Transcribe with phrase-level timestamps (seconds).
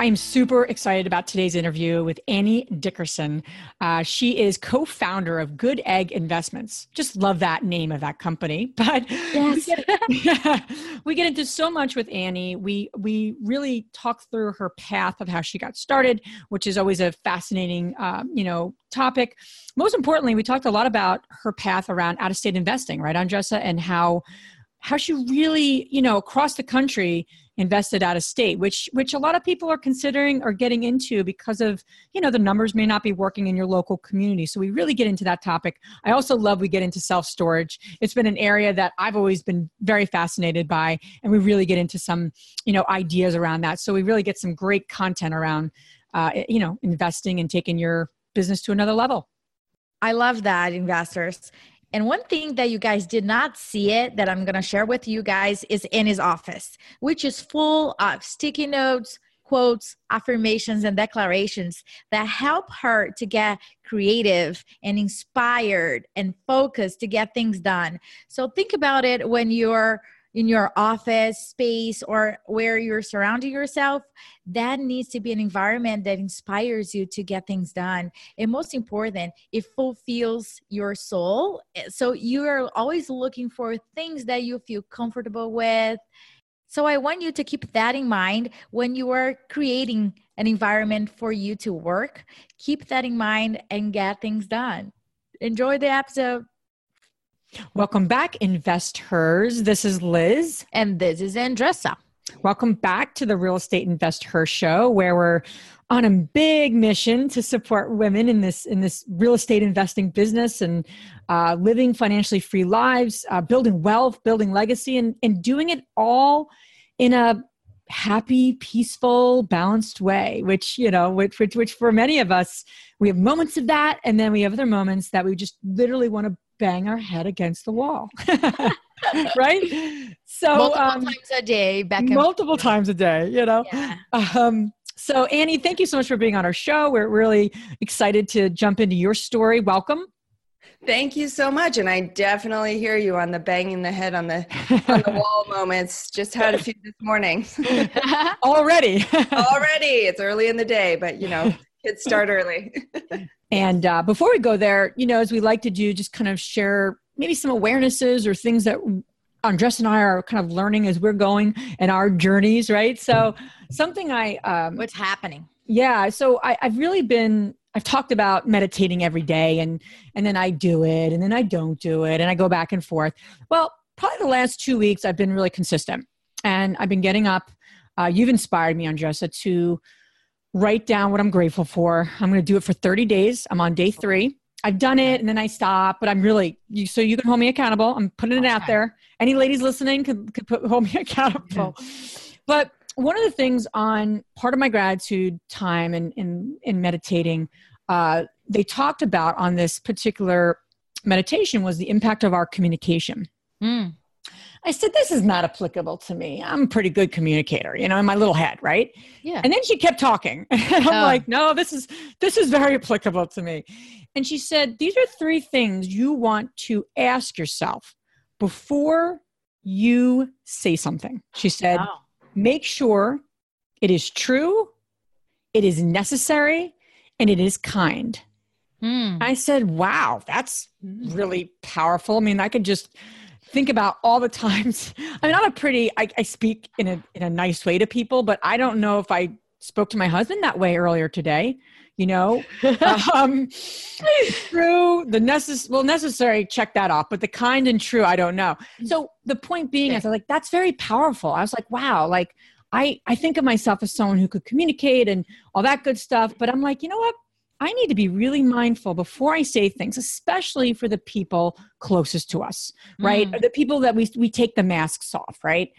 [0.00, 3.42] I'm super excited about today's interview with Annie Dickerson.
[3.80, 6.86] Uh, she is co-founder of Goodegg Investments.
[6.94, 8.72] Just love that name of that company.
[8.88, 9.68] But yes.
[10.08, 10.64] we, get,
[11.04, 12.56] we get into so much with Annie.
[12.56, 17.00] We we really talk through her path of how she got started, which is always
[17.00, 19.36] a fascinating um, you know topic.
[19.76, 23.78] Most importantly, we talked a lot about her path around out-of-state investing, right, Andressa, and
[23.78, 24.22] how
[24.78, 27.26] how she really you know across the country
[27.58, 31.22] invested out of state which which a lot of people are considering or getting into
[31.22, 34.46] because of you know the numbers may not be working in your local community.
[34.46, 35.76] So we really get into that topic.
[36.04, 39.42] I also love we get into self storage it's been an area that i've always
[39.42, 42.32] been very fascinated by and we really get into some
[42.64, 43.80] you know ideas around that.
[43.80, 45.70] So we really get some great content around
[46.14, 49.28] uh, you know investing and taking your business to another level.
[50.00, 51.50] I love that, investors.
[51.92, 54.84] And one thing that you guys did not see it that I'm going to share
[54.84, 60.84] with you guys is in his office, which is full of sticky notes, quotes, affirmations,
[60.84, 67.58] and declarations that help her to get creative and inspired and focused to get things
[67.58, 67.98] done.
[68.28, 70.02] So think about it when you're
[70.34, 74.02] in your office space or where you're surrounding yourself,
[74.46, 78.10] that needs to be an environment that inspires you to get things done.
[78.36, 81.62] And most important, it fulfills your soul.
[81.88, 85.98] So you are always looking for things that you feel comfortable with.
[86.70, 91.08] So I want you to keep that in mind when you are creating an environment
[91.08, 92.24] for you to work.
[92.58, 94.92] Keep that in mind and get things done.
[95.40, 96.44] Enjoy the episode.
[97.74, 99.62] Welcome back, investors.
[99.62, 100.66] This is Liz.
[100.72, 101.96] And this is Andressa.
[102.42, 105.42] Welcome back to the Real Estate Invest Her show, where we're
[105.88, 110.60] on a big mission to support women in this in this real estate investing business
[110.60, 110.86] and
[111.30, 116.50] uh, living financially free lives, uh, building wealth, building legacy, and, and doing it all
[116.98, 117.42] in a
[117.88, 120.42] happy, peaceful, balanced way.
[120.42, 122.66] Which you know, which, which which for many of us,
[123.00, 126.10] we have moments of that, and then we have other moments that we just literally
[126.10, 128.08] want to bang our head against the wall.
[129.36, 129.62] right?
[130.30, 133.64] So multiple um, times a day, back multiple times a day, you know.
[133.72, 133.96] Yeah.
[134.12, 136.90] Um, so Annie, thank you so much for being on our show.
[136.90, 139.58] We're really excited to jump into your story.
[139.58, 140.04] Welcome.
[140.86, 144.28] Thank you so much, and I definitely hear you on the banging the head on
[144.28, 144.46] the
[144.86, 146.08] on the wall moments.
[146.08, 147.44] Just had a few this morning.
[148.44, 149.04] Already.
[149.32, 151.52] Already, it's early in the day, but you know,
[151.84, 152.72] kids start early.
[153.50, 156.28] And uh, before we go there, you know, as we like to do, just kind
[156.28, 158.78] of share maybe some awarenesses or things that
[159.44, 162.98] Andres and I are kind of learning as we're going and our journeys, right?
[162.98, 163.34] So
[163.70, 165.48] something I um, what's happening?
[165.66, 169.82] Yeah, so I, I've really been I've talked about meditating every day, and
[170.14, 172.72] and then I do it, and then I don't do it, and I go back
[172.72, 173.14] and forth.
[173.50, 176.06] Well, probably the last two weeks I've been really consistent,
[176.44, 177.50] and I've been getting up.
[177.96, 179.80] Uh, you've inspired me, Andressa, to
[180.54, 182.10] write down what I'm grateful for.
[182.20, 183.46] I'm going to do it for 30 days.
[183.50, 184.36] I'm on day three.
[184.64, 187.38] I've done it and then I stop, but I'm really, you, so you can hold
[187.38, 187.94] me accountable.
[187.94, 188.48] I'm putting it okay.
[188.48, 188.96] out there.
[189.20, 191.76] Any ladies listening could, could put, hold me accountable.
[192.46, 196.80] but one of the things on part of my gratitude time and in, in, in
[196.80, 197.48] meditating,
[197.88, 200.58] uh, they talked about on this particular
[201.04, 203.28] meditation was the impact of our communication.
[203.62, 203.94] Mm.
[204.64, 206.42] I said, This is not applicable to me.
[206.42, 208.90] I'm a pretty good communicator, you know, in my little head, right?
[209.22, 209.40] Yeah.
[209.42, 210.46] And then she kept talking.
[210.50, 210.90] I'm oh.
[210.90, 211.88] like, no, this is
[212.20, 213.64] this is very applicable to me.
[214.14, 217.94] And she said, These are three things you want to ask yourself
[218.38, 219.20] before
[219.62, 221.22] you say something.
[221.34, 222.00] She said, wow.
[222.34, 223.20] make sure
[223.82, 224.68] it is true,
[225.52, 226.74] it is necessary,
[227.18, 228.18] and it is kind.
[228.82, 229.18] Mm.
[229.20, 232.16] I said, wow, that's really powerful.
[232.16, 232.94] I mean, I could just
[233.48, 237.02] think about all the times i mean i'm a pretty I, I, speak in a
[237.14, 240.06] in a nice way to people but i don't know if i spoke to my
[240.06, 241.58] husband that way earlier today
[241.96, 242.44] you know?
[243.12, 243.48] Um
[244.48, 248.36] true the necessary well necessary check that off but the kind and true i don't
[248.36, 248.56] know.
[248.84, 251.32] So the point being is i was like that's very powerful.
[251.32, 252.34] I was like wow like
[252.72, 255.24] i i think of myself as someone who could communicate and
[255.54, 257.14] all that good stuff but i'm like you know what
[257.60, 262.30] I need to be really mindful before I say things, especially for the people closest
[262.30, 263.30] to us, right?
[263.30, 263.40] Mm.
[263.40, 265.70] The people that we we take the masks off, right?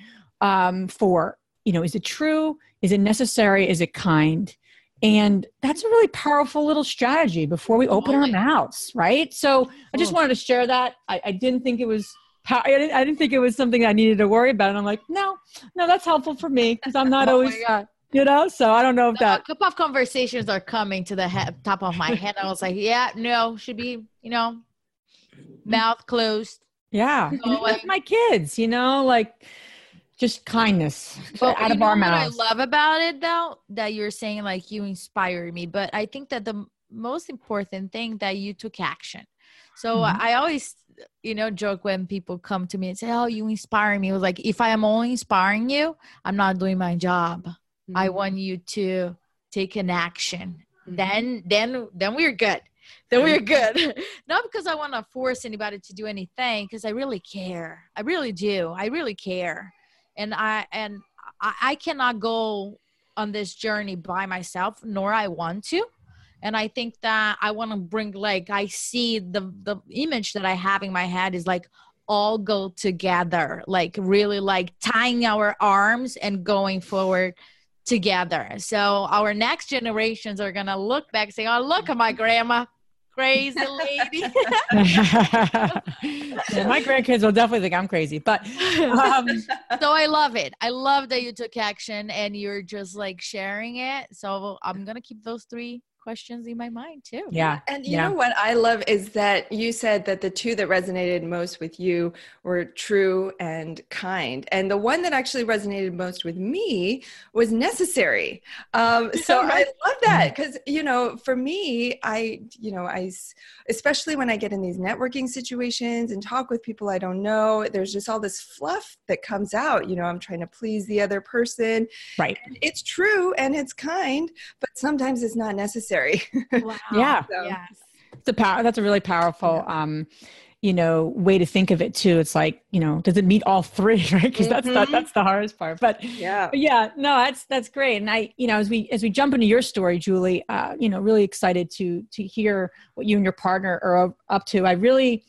[0.41, 2.57] Um, for you know, is it true?
[2.81, 3.69] Is it necessary?
[3.69, 4.55] Is it kind?
[5.01, 9.33] And that's a really powerful little strategy before we open our mouths, right?
[9.33, 10.95] So I just wanted to share that.
[11.07, 12.13] I, I didn't think it was
[12.49, 14.69] I didn't, I didn't think it was something I needed to worry about.
[14.69, 15.37] And I'm like, no,
[15.75, 17.55] no, that's helpful for me because I'm not oh always,
[18.11, 18.47] you know.
[18.47, 19.41] So I don't know if no, that.
[19.41, 22.35] A couple of conversations are coming to the head, top of my head.
[22.41, 24.57] I was like, yeah, no, should be, you know,
[25.65, 26.61] mouth closed.
[26.91, 29.45] Yeah, So, with my kids, you know, like
[30.17, 32.39] just kindness But out of our what mouths.
[32.39, 35.65] I love about it though, that you're saying like you inspire me.
[35.65, 39.25] But I think that the most important thing that you took action.
[39.75, 40.17] So Mhm.
[40.19, 40.75] I always,
[41.23, 44.13] you know, joke when people come to me and say, "Oh, you inspire me." It
[44.13, 45.95] was like, if I am only inspiring you,
[46.25, 47.47] I'm not doing my job.
[47.95, 48.15] I Mm-hmm.
[48.15, 49.15] want you to
[49.51, 50.63] take an action.
[50.88, 50.95] Mhm.
[50.95, 52.62] Then, then, then we're good.
[53.09, 53.75] Then we're good.
[54.27, 57.83] Not because I want to force anybody to do anything, because I really care.
[57.95, 58.74] I really do.
[58.75, 59.74] I really care,
[60.18, 61.00] and I and
[61.41, 62.80] I, I cannot go
[63.18, 65.83] on this journey by myself, nor I want to.
[66.42, 70.45] And I think that I want to bring like I see the the image that
[70.45, 71.68] I have in my head is like
[72.07, 77.35] all go together, like really like tying our arms and going forward
[77.89, 78.47] together.
[78.57, 82.65] So our next generations are gonna look back and say, "Oh, look at my grandma,
[83.12, 84.31] crazy lady." Yeah,
[86.68, 88.47] my grandkids will definitely think I'm crazy, but
[88.80, 89.27] um,
[89.81, 90.53] so I love it.
[90.62, 94.07] I love that you took action and you're just like sharing it.
[94.13, 97.21] So I'm gonna keep those three questions in my mind too.
[97.29, 98.07] yeah, And you yeah.
[98.07, 101.79] know what I love is that you said that the two that resonated most with
[101.79, 104.47] you were true and kind.
[104.51, 107.03] And the one that actually resonated most with me
[107.33, 108.41] was necessary.
[108.73, 113.11] Um, so I love that because, you know, for me, I, you know, I,
[113.69, 117.67] especially when I get in these networking situations and talk with people I don't know,
[117.71, 119.88] there's just all this fluff that comes out.
[119.88, 121.88] You know, I'm trying to please the other person.
[122.17, 122.39] right.
[122.63, 125.98] It's true and it's kind, but sometimes it's not necessary.
[126.51, 126.75] Wow.
[126.93, 127.23] Yeah.
[127.25, 127.83] So- Yes.
[128.13, 128.63] It's a power.
[128.63, 130.05] That's a really powerful, um,
[130.61, 132.19] you know, way to think of it too.
[132.19, 134.03] It's like, you know, does it meet all three?
[134.11, 134.23] Right?
[134.23, 134.91] Because that's the, Mhm.
[134.91, 135.79] that's the hardest part.
[135.79, 136.47] But yeah.
[136.49, 137.97] But yeah, no, that's that's great.
[137.97, 140.89] And I, you know, as we as we jump into your story, Julie, uh, you
[140.89, 144.65] know, really excited to to hear what you and your partner are up to.
[144.65, 145.23] I really,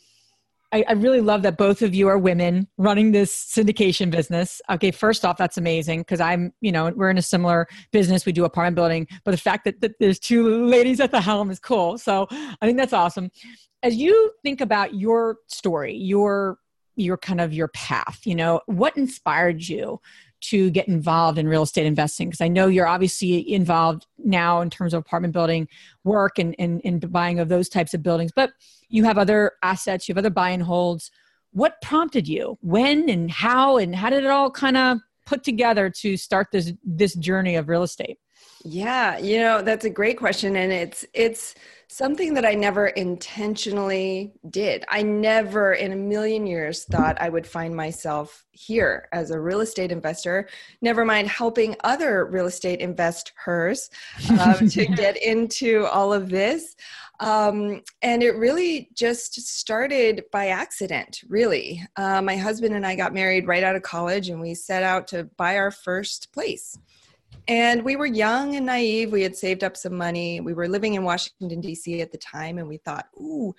[0.72, 4.60] I, I really love that both of you are women running this syndication business.
[4.70, 8.24] Okay, first off, that's amazing because I'm, you know, we're in a similar business.
[8.24, 11.50] We do apartment building, but the fact that, that there's two ladies at the helm
[11.50, 11.98] is cool.
[11.98, 13.30] So I think that's awesome.
[13.82, 16.58] As you think about your story, your
[16.96, 20.00] your kind of your path, you know, what inspired you
[20.40, 22.28] to get involved in real estate investing?
[22.28, 25.68] Because I know you're obviously involved now in terms of apartment building
[26.04, 28.52] work and, and, and buying of those types of buildings, but
[28.88, 31.10] you have other assets, you have other buy and holds.
[31.52, 32.58] What prompted you?
[32.60, 36.72] When and how and how did it all kind of put together to start this
[36.84, 38.18] this journey of real estate?
[38.64, 41.54] Yeah, you know, that's a great question and it's it's
[41.90, 44.84] something that I never intentionally did.
[44.86, 49.60] I never in a million years thought I would find myself here as a real
[49.60, 50.48] estate investor,
[50.80, 53.90] never mind helping other real estate investors
[54.38, 56.76] um, to get into all of this.
[57.18, 61.82] Um, and it really just started by accident, really.
[61.96, 65.08] Uh, my husband and I got married right out of college and we set out
[65.08, 66.78] to buy our first place.
[67.50, 69.10] And we were young and naive.
[69.10, 70.40] We had saved up some money.
[70.40, 72.00] We were living in Washington, D.C.
[72.00, 73.52] at the time, and we thought, ooh,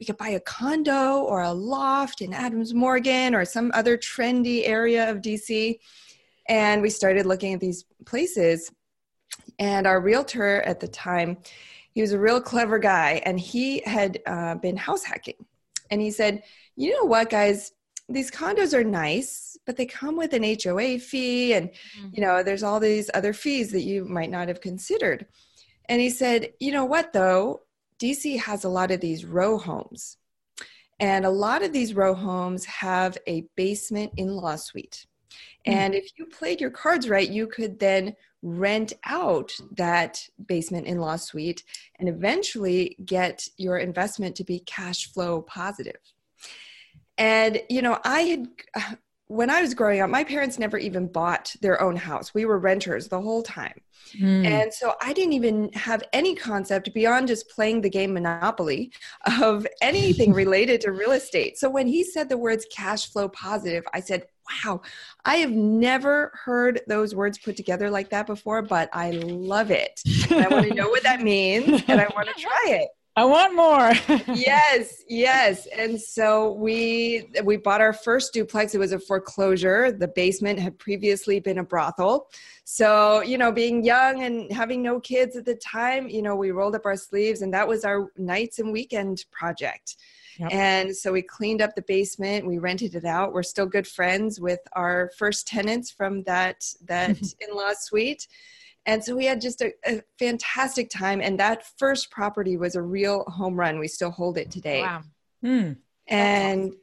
[0.00, 4.66] we could buy a condo or a loft in Adams Morgan or some other trendy
[4.66, 5.78] area of DC.
[6.48, 8.72] And we started looking at these places.
[9.58, 11.36] And our realtor at the time,
[11.92, 15.44] he was a real clever guy, and he had uh, been house hacking.
[15.90, 16.44] And he said,
[16.76, 17.72] You know what, guys?
[18.08, 22.08] These condos are nice, but they come with an HOA fee, and mm-hmm.
[22.12, 25.26] you know, there's all these other fees that you might not have considered.
[25.88, 27.62] And he said, You know what, though?
[27.98, 30.18] DC has a lot of these row homes.
[31.00, 35.06] And a lot of these row homes have a basement in law suite.
[35.66, 35.72] Hmm.
[35.72, 40.98] And if you played your cards right, you could then rent out that basement in
[40.98, 41.64] law suite
[41.98, 45.96] and eventually get your investment to be cash flow positive.
[47.18, 48.48] And, you know, I had,
[49.26, 52.34] when I was growing up, my parents never even bought their own house.
[52.34, 53.80] We were renters the whole time.
[54.18, 54.46] Mm.
[54.46, 58.92] And so I didn't even have any concept beyond just playing the game Monopoly
[59.40, 61.58] of anything related to real estate.
[61.58, 64.26] So when he said the words cash flow positive, I said,
[64.64, 64.82] wow,
[65.24, 70.02] I have never heard those words put together like that before, but I love it.
[70.30, 72.88] And I want to know what that means and I want to try it.
[73.16, 73.92] I want more.
[74.34, 75.66] yes, yes.
[75.66, 78.74] And so we we bought our first duplex.
[78.74, 79.92] It was a foreclosure.
[79.92, 82.28] The basement had previously been a brothel.
[82.64, 86.50] So, you know, being young and having no kids at the time, you know, we
[86.50, 89.96] rolled up our sleeves and that was our nights and weekend project.
[90.38, 90.52] Yep.
[90.52, 93.32] And so we cleaned up the basement, we rented it out.
[93.32, 97.16] We're still good friends with our first tenants from that that
[97.48, 98.26] in-law suite
[98.86, 101.20] and so we had just a, a, fantastic time.
[101.20, 103.78] And that first property was a real home run.
[103.78, 104.82] We still hold it today.
[104.82, 105.02] Wow.
[105.44, 105.76] Mm.
[106.06, 106.74] And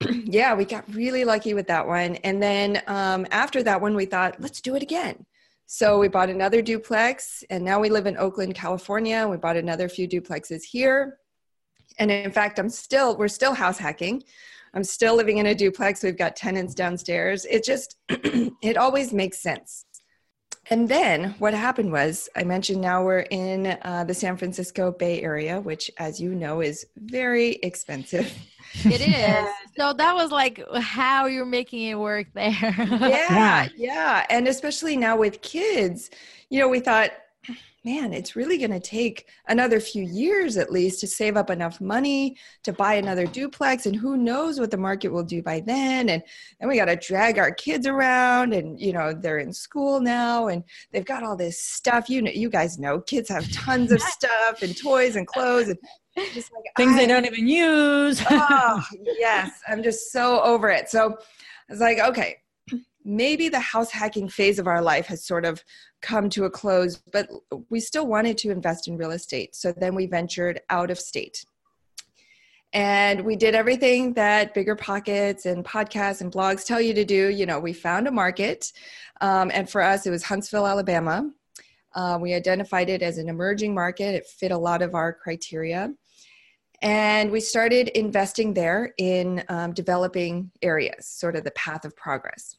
[0.24, 2.16] yeah, we got really lucky with that one.
[2.16, 5.26] And then um, after that one, we thought, let's do it again.
[5.66, 9.28] So we bought another duplex, and now we live in Oakland, California.
[9.28, 11.18] We bought another few duplexes here.
[12.00, 14.24] And in fact, I'm still, we're still house hacking.
[14.74, 16.02] I'm still living in a duplex.
[16.02, 17.44] We've got tenants downstairs.
[17.44, 19.84] It just, it always makes sense
[20.70, 25.20] and then what happened was, I mentioned now we're in uh, the San Francisco Bay
[25.20, 28.32] Area, which, as you know, is very expensive.
[28.84, 29.48] It is.
[29.76, 32.54] so that was like how you're making it work there.
[32.78, 34.24] yeah, yeah.
[34.30, 36.08] And especially now with kids,
[36.50, 37.10] you know, we thought,
[37.84, 41.80] man, it's really going to take another few years at least to save up enough
[41.80, 43.86] money to buy another duplex.
[43.86, 46.10] And who knows what the market will do by then.
[46.10, 46.22] And
[46.58, 50.48] then we got to drag our kids around and, you know, they're in school now
[50.48, 52.10] and they've got all this stuff.
[52.10, 55.78] You know, you guys know kids have tons of stuff and toys and clothes and
[56.34, 58.22] just like, things I, they don't even use.
[58.30, 58.84] oh,
[59.18, 59.50] yes.
[59.68, 60.90] I'm just so over it.
[60.90, 62.36] So I was like, okay,
[63.10, 65.62] maybe the house hacking phase of our life has sort of
[66.00, 67.28] come to a close, but
[67.68, 69.54] we still wanted to invest in real estate.
[69.54, 71.44] So then we ventured out of state.
[72.72, 77.28] And we did everything that BiggerPockets and podcasts and blogs tell you to do.
[77.28, 78.72] You know, we found a market.
[79.20, 81.28] Um, and for us, it was Huntsville, Alabama.
[81.92, 85.92] Uh, we identified it as an emerging market, it fit a lot of our criteria.
[86.82, 92.56] And we started investing there in um, developing areas, sort of the path of progress.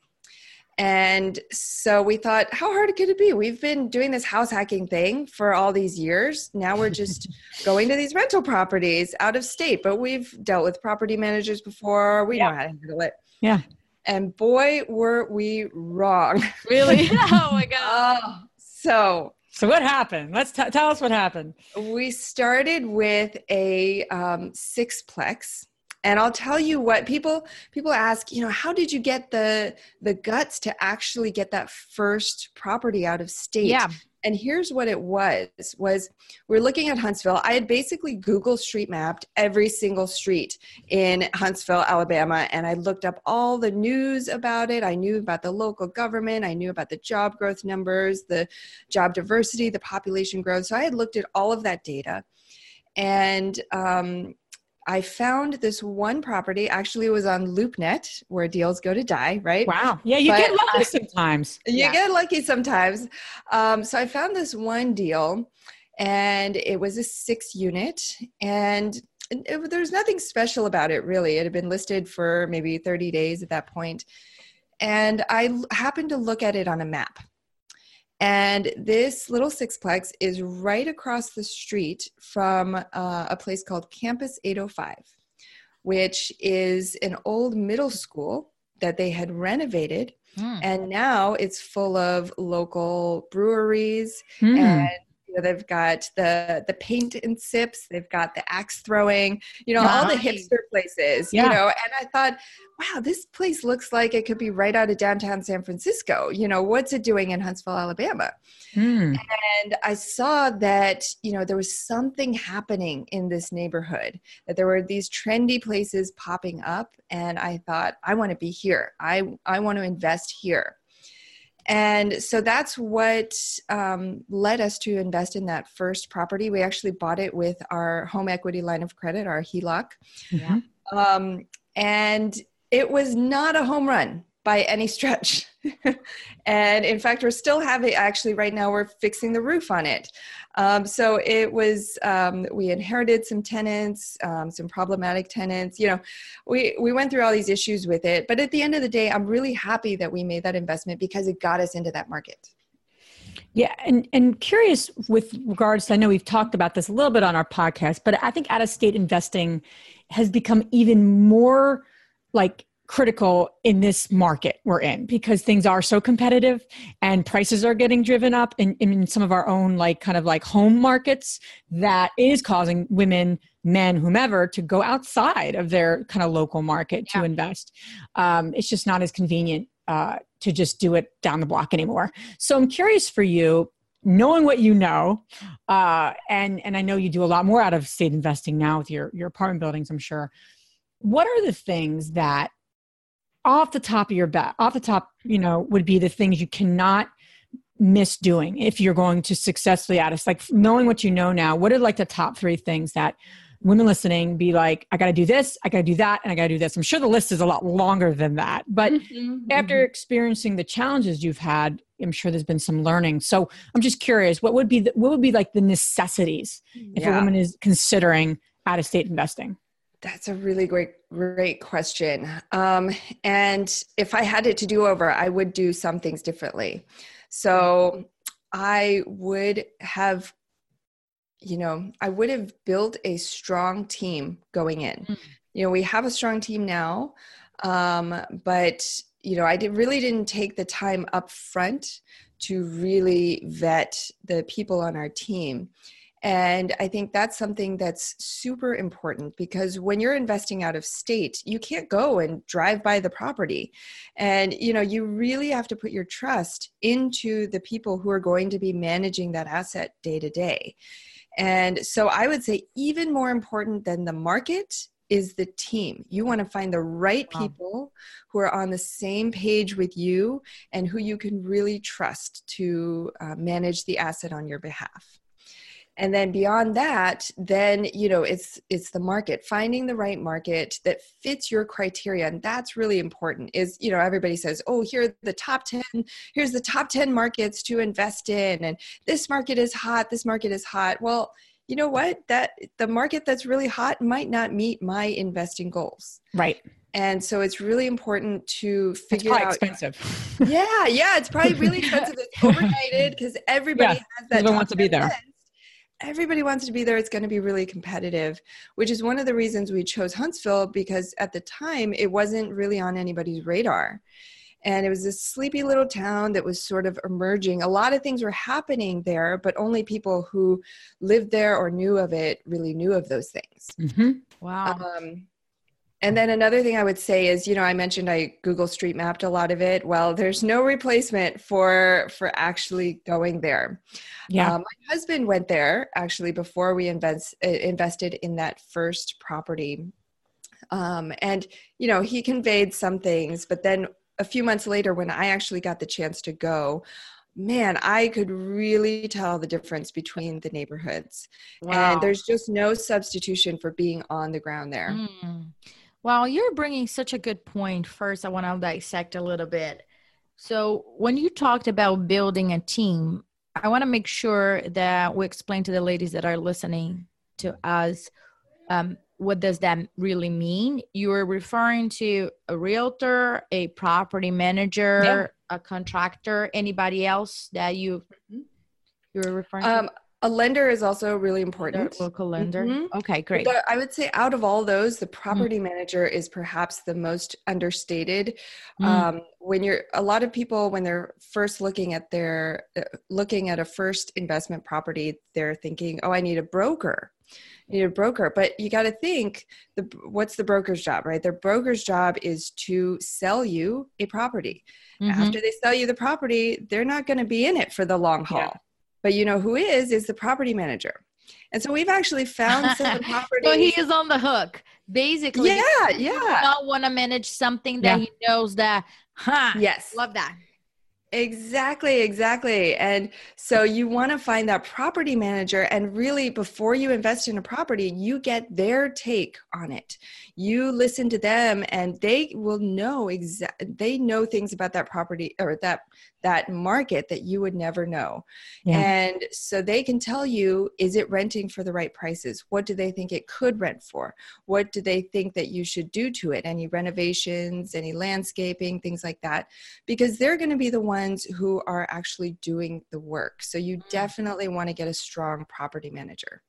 [0.81, 3.33] And so we thought, how hard could it be?
[3.33, 6.50] We've been doing this house hacking thing for all these years.
[6.55, 7.31] Now we're just
[7.65, 12.25] going to these rental properties out of state, but we've dealt with property managers before.
[12.25, 12.50] We yeah.
[12.50, 13.13] know how to handle it.
[13.41, 13.59] Yeah.
[14.07, 16.43] And boy, were we wrong.
[16.67, 17.09] Really?
[17.11, 18.19] oh my God.
[18.23, 20.33] Uh, so so what happened?
[20.33, 21.53] Let's t- tell us what happened.
[21.77, 25.67] We started with a um, sixplex
[26.03, 29.75] and i'll tell you what people people ask you know how did you get the
[30.01, 33.67] the guts to actually get that first property out of state?
[33.67, 33.88] Yeah.
[34.24, 35.48] And here's what it was
[35.79, 36.10] was
[36.48, 37.41] we're looking at huntsville.
[37.43, 43.05] I had basically google street mapped every single street in huntsville alabama and i looked
[43.05, 44.84] up all the news about it.
[44.84, 46.46] I knew about the local government.
[46.46, 48.48] I knew about the job growth numbers the
[48.89, 50.67] job diversity the population growth.
[50.67, 52.24] So i had looked at all of that data.
[52.98, 54.36] And um,
[54.88, 56.67] I found this one property.
[56.67, 59.39] Actually, it was on LoopNet, where deals go to die.
[59.43, 59.67] Right?
[59.67, 60.00] Wow.
[60.03, 61.59] Yeah, you but, get lucky sometimes.
[61.67, 61.91] You yeah.
[61.91, 63.07] get lucky sometimes.
[63.51, 65.50] Um, so I found this one deal,
[66.00, 71.38] and it was a six unit, and it, there's nothing special about it really.
[71.38, 74.05] It had been listed for maybe 30 days at that point,
[74.79, 77.19] and I happened to look at it on a map
[78.21, 84.39] and this little sixplex is right across the street from uh, a place called Campus
[84.43, 84.95] 805,
[85.81, 90.13] which is an old middle school that they had renovated.
[90.37, 90.59] Mm.
[90.61, 94.55] And now it's full of local breweries mm.
[94.55, 94.89] and
[95.31, 99.73] you know, they've got the the paint and sips, they've got the axe throwing, you
[99.73, 101.43] know, all the hipster places, yeah.
[101.43, 101.67] you know.
[101.67, 102.38] And I thought,
[102.79, 106.29] wow, this place looks like it could be right out of downtown San Francisco.
[106.29, 108.31] You know, what's it doing in Huntsville, Alabama?
[108.73, 109.15] Hmm.
[109.63, 114.67] And I saw that, you know, there was something happening in this neighborhood, that there
[114.67, 116.95] were these trendy places popping up.
[117.09, 118.93] And I thought, I want to be here.
[119.00, 120.77] I, I want to invest here.
[121.68, 123.34] And so that's what
[123.70, 126.50] um, led us to invest in that first property.
[126.50, 129.91] We actually bought it with our home equity line of credit, our HELOC.
[130.32, 130.60] Yeah.
[130.91, 132.36] Um, and
[132.72, 135.46] it was not a home run by any stretch.
[136.46, 140.12] and in fact, we're still having, actually, right now, we're fixing the roof on it.
[140.56, 145.80] Um, so it was, um, we inherited some tenants, um, some problematic tenants.
[145.80, 146.00] You know,
[146.46, 148.27] we, we went through all these issues with it.
[148.27, 151.00] But at the end of the day, I'm really happy that we made that investment
[151.00, 152.50] because it got us into that market.
[153.53, 157.12] Yeah, and and curious with regards to I know we've talked about this a little
[157.12, 159.62] bit on our podcast, but I think out of state investing
[160.10, 161.86] has become even more
[162.34, 166.65] like critical in this market we're in because things are so competitive
[167.01, 170.25] and prices are getting driven up in, in some of our own like kind of
[170.25, 176.21] like home markets that is causing women men whomever to go outside of their kind
[176.21, 177.21] of local market yeah.
[177.21, 177.71] to invest
[178.15, 182.12] um, it's just not as convenient uh, to just do it down the block anymore
[182.39, 183.71] so i'm curious for you
[184.03, 185.24] knowing what you know
[185.69, 188.79] uh, and and i know you do a lot more out of state investing now
[188.79, 190.29] with your your apartment buildings i'm sure
[191.00, 192.51] what are the things that
[193.43, 196.39] off the top of your bat, off the top, you know, would be the things
[196.39, 197.10] you cannot
[197.79, 200.27] miss doing if you're going to successfully add us.
[200.27, 203.15] Like knowing what you know now, what are like the top three things that
[203.63, 206.31] women listening be like, I got to do this, I got to do that, and
[206.31, 206.75] I got to do this.
[206.75, 208.65] I'm sure the list is a lot longer than that.
[208.67, 209.86] But mm-hmm, after mm-hmm.
[209.86, 213.19] experiencing the challenges you've had, I'm sure there's been some learning.
[213.21, 217.03] So I'm just curious, what would be the, what would be like the necessities if
[217.03, 217.15] yeah.
[217.15, 219.57] a woman is considering out of state investing?
[220.01, 222.27] That's a really great, great question.
[222.51, 222.89] Um,
[223.24, 226.86] and if I had it to do over, I would do some things differently.
[227.29, 228.05] So
[228.51, 230.34] I would have,
[231.39, 235.05] you know, I would have built a strong team going in.
[235.08, 235.17] Mm.
[235.53, 237.13] You know, we have a strong team now,
[237.63, 238.84] um, but
[239.24, 242.01] you know, I did, really didn't take the time up front
[242.39, 245.70] to really vet the people on our team.
[246.23, 251.41] And I think that's something that's super important because when you're investing out of state,
[251.45, 253.71] you can't go and drive by the property.
[254.17, 258.19] And you know, you really have to put your trust into the people who are
[258.19, 260.75] going to be managing that asset day to day.
[261.37, 266.05] And so I would say even more important than the market is the team.
[266.07, 267.91] You want to find the right people
[268.29, 273.11] who are on the same page with you and who you can really trust to
[273.19, 275.20] uh, manage the asset on your behalf
[276.01, 280.79] and then beyond that then you know it's it's the market finding the right market
[280.84, 282.27] that fits your criteria.
[282.27, 285.84] And that's really important is you know everybody says oh here are the top 10
[286.34, 290.51] here's the top 10 markets to invest in and this market is hot this market
[290.51, 291.01] is hot.
[291.01, 291.31] Well
[291.67, 292.20] you know what?
[292.27, 296.20] That the market that's really hot might not meet my investing goals.
[296.34, 296.58] Right.
[296.93, 299.43] And so it's really important to figure out.
[299.43, 299.96] expensive.
[300.46, 302.15] Yeah yeah it's probably really expensive.
[302.17, 305.12] It's overnighted because everybody yeah, has that everyone wants to be there
[306.01, 306.98] everybody wants to be there.
[306.98, 308.41] It's going to be really competitive,
[308.75, 312.52] which is one of the reasons we chose Huntsville because at the time it wasn't
[312.54, 314.02] really on anybody's radar.
[314.63, 317.63] And it was this sleepy little town that was sort of emerging.
[317.63, 320.62] A lot of things were happening there, but only people who
[320.99, 323.71] lived there or knew of it really knew of those things.
[323.80, 324.12] Mm-hmm.
[324.39, 324.78] Wow.
[324.97, 325.28] Um,
[326.01, 328.95] and then another thing I would say is, you know, I mentioned I Google Street
[328.95, 329.85] Mapped a lot of it.
[329.85, 333.81] Well, there's no replacement for for actually going there.
[334.27, 339.19] Yeah, um, my husband went there actually before we invest uh, invested in that first
[339.19, 339.85] property,
[340.71, 341.45] um, and
[341.77, 343.87] you know he conveyed some things, but then
[344.17, 346.83] a few months later, when I actually got the chance to go,
[347.35, 351.27] man, I could really tell the difference between the neighborhoods.
[351.61, 351.93] Wow.
[351.93, 354.91] And there's just no substitution for being on the ground there.
[355.23, 355.51] Mm.
[356.03, 357.85] Well, you're bringing such a good point.
[357.85, 359.83] First, I want to dissect a little bit.
[360.35, 363.23] So, when you talked about building a team,
[363.55, 367.05] I want to make sure that we explain to the ladies that are listening
[367.39, 368.09] to us
[368.69, 370.81] um, what does that really mean.
[370.93, 375.55] You are referring to a realtor, a property manager, yeah.
[375.55, 378.39] a contractor, anybody else that you mm-hmm.
[379.13, 379.91] you're referring to?
[380.23, 381.99] A lender is also really important.
[381.99, 382.63] Local lender.
[382.63, 382.97] Mm-hmm.
[382.99, 383.43] Okay, great.
[383.43, 385.63] But I would say out of all those, the property mm-hmm.
[385.63, 388.38] manager is perhaps the most understated.
[388.79, 388.86] Mm-hmm.
[388.86, 393.49] Um, when you're a lot of people when they're first looking at their uh, looking
[393.49, 397.89] at a first investment property, they're thinking, "Oh, I need a broker." I need a
[397.89, 401.23] broker, but you got to think the what's the broker's job, right?
[401.23, 404.65] Their broker's job is to sell you a property.
[405.01, 405.21] Mm-hmm.
[405.21, 407.97] After they sell you the property, they're not going to be in it for the
[407.97, 408.39] long haul.
[408.39, 408.53] Yeah
[409.03, 411.03] but you know who is is the property manager.
[411.53, 413.41] And so we've actually found some property.
[413.43, 415.49] so he is on the hook, basically.
[415.49, 416.39] Yeah, yeah.
[416.43, 418.05] Not want to manage something that yeah.
[418.05, 418.85] he knows that.
[419.13, 420.35] Huh, yes, love that.
[421.13, 422.75] Exactly, exactly.
[422.77, 427.37] And so you want to find that property manager, and really, before you invest in
[427.37, 429.97] a property, you get their take on it.
[430.41, 433.77] You listen to them, and they will know exact.
[433.77, 435.82] They know things about that property or that
[436.23, 438.25] that market that you would never know.
[438.63, 438.80] Yeah.
[438.80, 442.43] And so they can tell you is it renting for the right prices?
[442.49, 444.15] What do they think it could rent for?
[444.45, 446.41] What do they think that you should do to it?
[446.43, 449.47] Any renovations, any landscaping, things like that.
[449.86, 453.43] Because they're going to be the ones who are actually doing the work.
[453.43, 453.89] So you mm.
[453.89, 456.41] definitely want to get a strong property manager.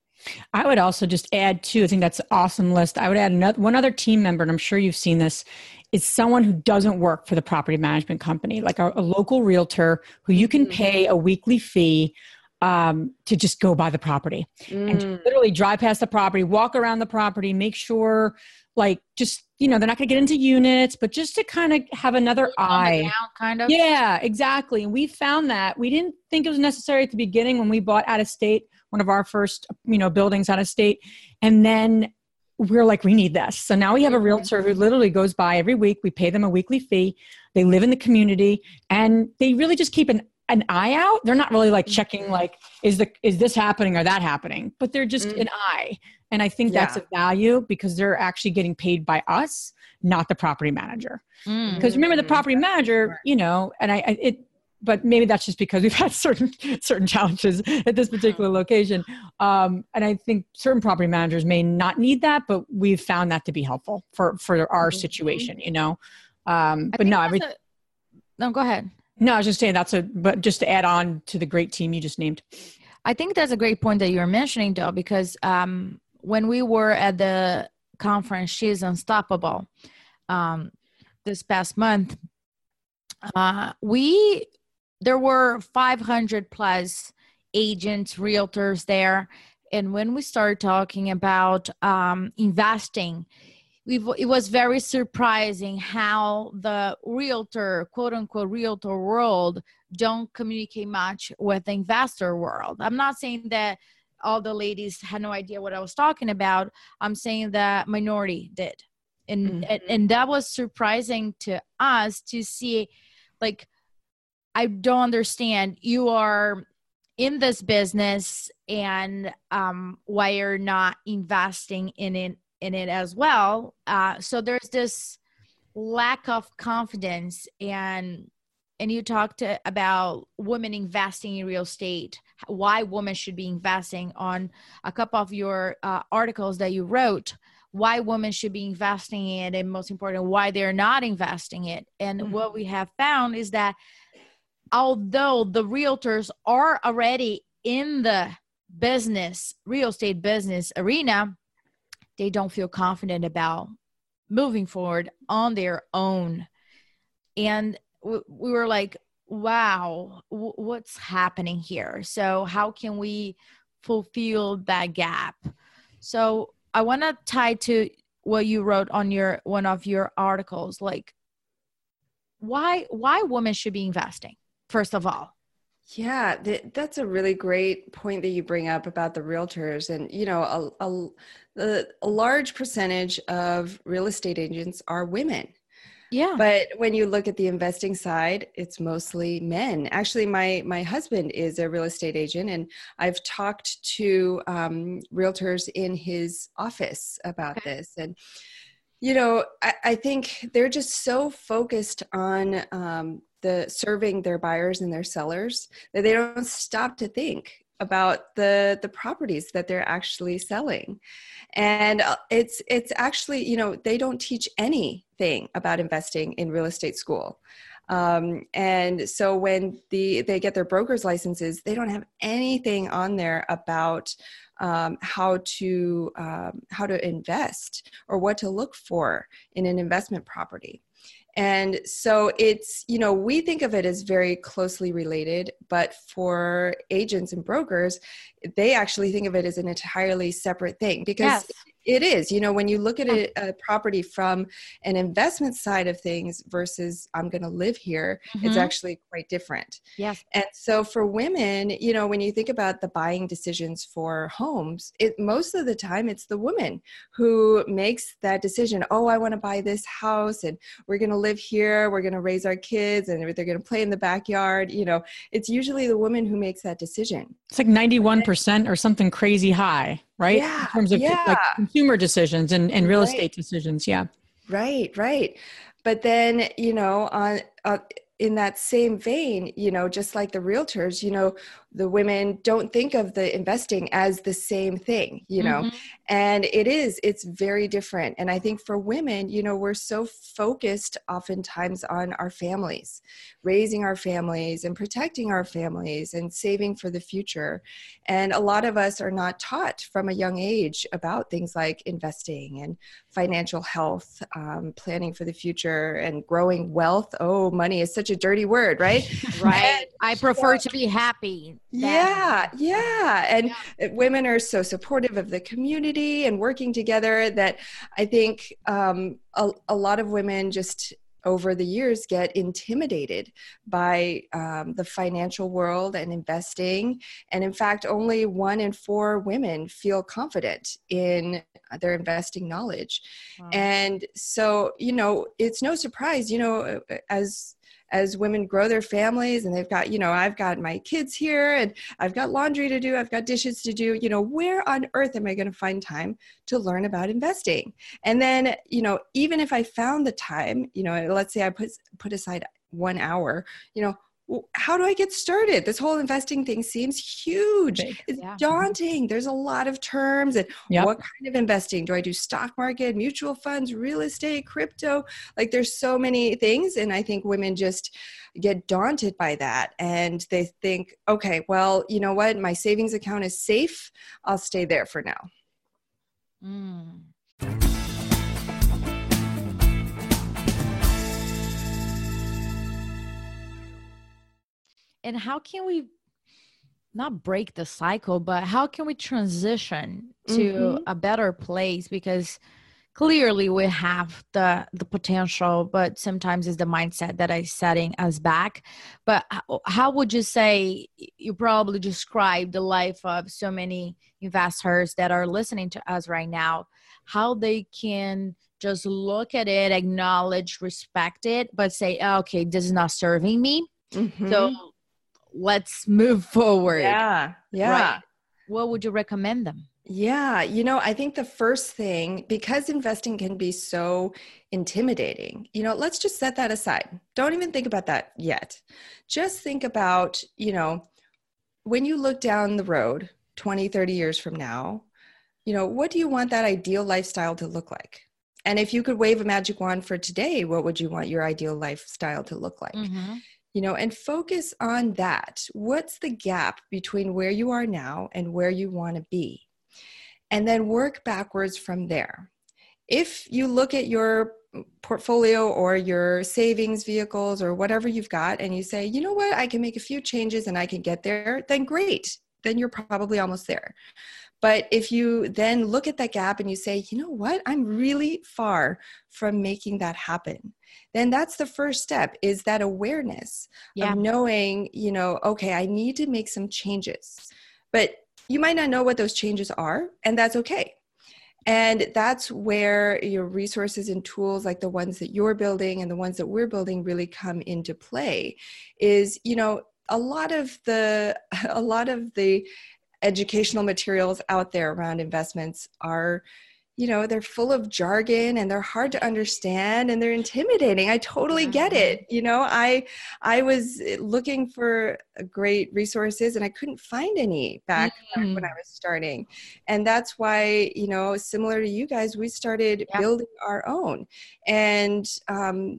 [0.53, 1.85] I would also just add too.
[1.85, 2.99] I think that's an awesome list.
[2.99, 5.45] I would add another, one other team member, and I'm sure you've seen this.
[5.93, 10.03] Is someone who doesn't work for the property management company, like a, a local realtor
[10.23, 10.73] who you can mm-hmm.
[10.73, 12.15] pay a weekly fee
[12.63, 14.91] um, to just go by the property mm.
[14.91, 18.37] and literally drive past the property, walk around the property, make sure,
[18.75, 21.73] like, just you know, they're not going to get into units, but just to kind
[21.73, 23.09] of have another eye,
[23.39, 23.71] kind of.
[23.71, 24.83] Yeah, exactly.
[24.83, 27.79] And we found that we didn't think it was necessary at the beginning when we
[27.79, 31.01] bought out of state one of our first, you know, buildings out of state,
[31.41, 32.13] and then
[32.59, 33.59] we're like, we need this.
[33.59, 35.99] So now we have a realtor who literally goes by every week.
[36.05, 37.17] We pay them a weekly fee.
[37.55, 41.35] They live in the community and they really just keep an an eye out they're
[41.37, 42.33] not really like checking mm-hmm.
[42.33, 45.41] like is the is this happening or that happening but they're just mm.
[45.41, 45.97] an eye
[46.31, 46.85] and i think yeah.
[46.85, 51.75] that's a value because they're actually getting paid by us not the property manager mm.
[51.75, 54.41] because remember the property manager you know and i, I it
[54.83, 59.05] but maybe that's just because we've had certain certain challenges at this particular location.
[59.41, 63.45] Um, and i think certain property managers may not need that but we've found that
[63.45, 64.99] to be helpful for for our mm-hmm.
[64.99, 65.99] situation you know?
[66.47, 67.55] Um, but no every, a,
[68.39, 68.91] no go ahead.
[69.19, 71.71] No, I was just saying that's a, but just to add on to the great
[71.71, 72.43] team you just named.
[73.05, 76.91] I think that's a great point that you're mentioning, though, because um, when we were
[76.91, 77.69] at the
[77.99, 79.69] conference, She's Unstoppable,
[80.29, 80.73] um,
[81.25, 82.17] this past month,
[83.37, 84.47] uh, we
[85.03, 87.13] there were 500 plus
[87.55, 89.29] agents, realtors there,
[89.73, 93.27] and when we started talking about um, investing
[93.85, 99.63] it was very surprising how the realtor quote unquote realtor world
[99.97, 102.77] don't communicate much with the investor world.
[102.81, 103.79] I'm not saying that
[104.23, 106.73] all the ladies had no idea what i was talking about.
[107.01, 108.85] I'm saying that minority did.
[109.29, 109.65] And mm-hmm.
[109.69, 112.89] and, and that was surprising to us to see
[113.41, 113.67] like
[114.55, 116.67] i don't understand you are
[117.19, 123.75] in this business and um, why you're not investing in it in it as well.
[123.87, 125.19] Uh, so there's this
[125.75, 128.31] lack of confidence and
[128.79, 134.51] and you talked about women investing in real estate why women should be investing on
[134.85, 137.35] a couple of your uh, articles that you wrote
[137.71, 141.87] why women should be investing in it and most important why they're not investing it
[142.01, 142.33] and mm-hmm.
[142.33, 143.75] what we have found is that
[144.73, 148.31] although the realtors are already in the
[148.79, 151.37] business real estate business arena
[152.19, 153.69] they don't feel confident about
[154.33, 156.47] moving forward on their own.
[157.37, 158.97] And we were like
[159.29, 162.03] wow what's happening here?
[162.03, 163.37] So how can we
[163.83, 165.37] fulfill that gap?
[166.01, 167.89] So i want to tie to
[168.23, 171.13] what you wrote on your one of your articles like
[172.39, 174.35] why why women should be investing
[174.73, 175.35] first of all
[175.87, 179.91] yeah, th- that's a really great point that you bring up about the realtors.
[179.91, 181.11] And, you know, a,
[181.61, 185.49] a, a large percentage of real estate agents are women.
[186.11, 186.35] Yeah.
[186.37, 189.87] But when you look at the investing side, it's mostly men.
[189.87, 195.71] Actually, my my husband is a real estate agent, and I've talked to um, realtors
[195.75, 197.77] in his office about okay.
[197.77, 197.93] this.
[197.97, 198.15] And
[199.01, 204.81] you know, I, I, think they're just so focused on um, the serving their buyers
[204.81, 209.89] and their sellers that they don't stop to think about the the properties that they're
[209.89, 211.01] actually selling.
[211.55, 216.65] And uh, it's it's actually you know they don't teach anything about investing in real
[216.65, 217.41] estate school.
[217.89, 223.17] Um, and so when the they get their broker's licenses they don't have anything on
[223.17, 224.15] there about
[224.61, 230.25] um, how to um, how to invest or what to look for in an investment
[230.25, 230.83] property
[231.35, 236.75] and so it's, you know, we think of it as very closely related, but for
[236.91, 237.99] agents and brokers,
[238.57, 241.51] they actually think of it as an entirely separate thing because yes.
[241.85, 242.31] It is.
[242.31, 244.47] You know, when you look at a, a, property from
[244.85, 248.47] an investment side of things versus I'm going to live here, mm-hmm.
[248.47, 249.81] it's actually quite different.
[249.97, 250.25] Yes.
[250.35, 254.93] And so for women, you know, when you think about the buying decisions for homes,
[254.99, 256.81] it most of the time it's the woman
[257.15, 258.85] who makes that decision.
[258.91, 262.13] Oh, I want to buy this house and we're going to live here, we're going
[262.13, 265.03] to raise our kids and they're going to play in the backyard, you know.
[265.33, 267.35] It's usually the woman who makes that decision.
[267.51, 270.39] It's like 91% or something crazy high right?
[270.39, 271.25] Yeah, in terms of yeah.
[271.27, 273.09] like consumer decisions and, and real right.
[273.09, 273.87] estate decisions.
[273.87, 274.07] Yeah.
[274.49, 275.37] Right, right.
[275.85, 277.79] But then, you know, on uh,
[278.19, 281.35] in that same vein, you know, just like the realtors, you know,
[281.75, 285.63] the women don't think of the investing as the same thing you know?
[285.63, 285.77] Mm-hmm.
[286.09, 288.15] and it is it's very different.
[288.19, 293.03] And i think for women you know we're so focused oftentimes on our families
[293.43, 297.63] raising our families and protecting our families and saving for the future.
[298.07, 301.83] And a lot of us are not taught from a young age about things like
[301.87, 302.77] investing and
[303.11, 307.15] financial health um, planning for the future and growing wealth.
[307.21, 309.09] Oh money is such a dirty word right?
[309.43, 309.87] Right.
[310.01, 313.89] I prefer to be happy yeah yeah and yeah.
[313.93, 317.59] women are so supportive of the community and working together that
[317.99, 323.33] i think um, a, a lot of women just over the years get intimidated
[323.67, 327.01] by um, the financial world and investing.
[327.31, 331.43] And in fact, only one in four women feel confident in
[331.81, 333.03] their investing knowledge.
[333.39, 333.51] Wow.
[333.53, 337.55] And so, you know, it's no surprise, you know, as
[337.93, 341.55] as women grow their families and they've got you know i've got my kids here
[341.55, 344.87] and i've got laundry to do i've got dishes to do you know where on
[344.95, 347.73] earth am i going to find time to learn about investing?
[348.05, 351.51] And then you know even if i found the time you know let's say i
[351.51, 353.95] put put aside one hour you know
[354.55, 355.65] how do I get started?
[355.65, 357.81] This whole investing thing seems huge.
[357.81, 358.37] It's yeah.
[358.39, 359.07] daunting.
[359.07, 360.87] There's a lot of terms and yep.
[360.87, 361.85] what kind of investing?
[361.85, 365.05] Do I do stock market, mutual funds, real estate, crypto?
[365.37, 367.97] Like there's so many things and I think women just
[368.41, 372.39] get daunted by that and they think, okay, well, you know what?
[372.39, 373.91] My savings account is safe.
[374.25, 375.29] I'll stay there for now.
[376.45, 377.12] Mm.
[385.05, 385.85] And how can we
[386.95, 390.83] not break the cycle but how can we transition to mm-hmm.
[390.87, 392.39] a better place because
[392.95, 398.19] clearly we have the the potential but sometimes it's the mindset that is setting us
[398.19, 398.63] back
[399.07, 399.25] but
[399.65, 400.87] how would you say
[401.17, 406.29] you probably describe the life of so many investors that are listening to us right
[406.29, 406.67] now
[407.07, 412.65] how they can just look at it acknowledge respect it but say oh, okay this
[412.65, 414.31] is not serving me mm-hmm.
[414.31, 414.55] so
[415.35, 416.81] let's move forward.
[416.81, 417.35] Yeah.
[417.53, 417.71] Yeah.
[417.71, 418.01] Right.
[418.49, 419.69] What would you recommend them?
[419.85, 424.15] Yeah, you know, I think the first thing, because investing can be so
[424.53, 427.01] intimidating, you know, let's just set that aside.
[427.17, 428.61] Don't even think about that yet.
[429.09, 430.89] Just think about, you know,
[431.65, 434.85] when you look down the road 20, 30 years from now,
[435.45, 438.03] you know, what do you want that ideal lifestyle to look like?
[438.45, 441.25] And if you could wave a magic wand for today, what would you want your
[441.25, 442.75] ideal lifestyle to look like?
[442.75, 443.15] Mm-hmm
[443.55, 445.47] you know, and focus on that.
[445.53, 449.43] What's the gap between where you are now and where you want to be?
[450.31, 452.31] And then work backwards from there.
[452.89, 454.33] If you look at your
[454.83, 459.35] portfolio or your savings vehicles or whatever you've got and you say, you know what,
[459.35, 462.19] I can make a few changes and I can get there, then great.
[462.43, 463.75] Then you're probably almost there.
[464.43, 467.65] But if you then look at that gap and you say, you know what, I'm
[467.65, 470.53] really far from making that happen,
[470.93, 473.93] then that's the first step is that awareness yeah.
[473.93, 477.31] of knowing, you know, okay, I need to make some changes.
[477.73, 477.95] But
[478.29, 480.75] you might not know what those changes are, and that's okay.
[481.47, 485.97] And that's where your resources and tools like the ones that you're building and the
[485.97, 488.37] ones that we're building really come into play
[488.79, 491.19] is, you know, a lot of the
[491.51, 492.47] a lot of the
[493.03, 496.23] educational materials out there around investments are
[496.77, 500.97] you know they're full of jargon and they're hard to understand and they're intimidating i
[500.99, 502.15] totally get it mm-hmm.
[502.15, 502.83] you know i
[503.21, 504.99] i was looking for
[505.31, 508.35] great resources and i couldn't find any back mm-hmm.
[508.35, 509.27] when i was starting
[509.69, 513.01] and that's why you know similar to you guys we started yeah.
[513.01, 514.07] building our own
[514.47, 515.79] and um,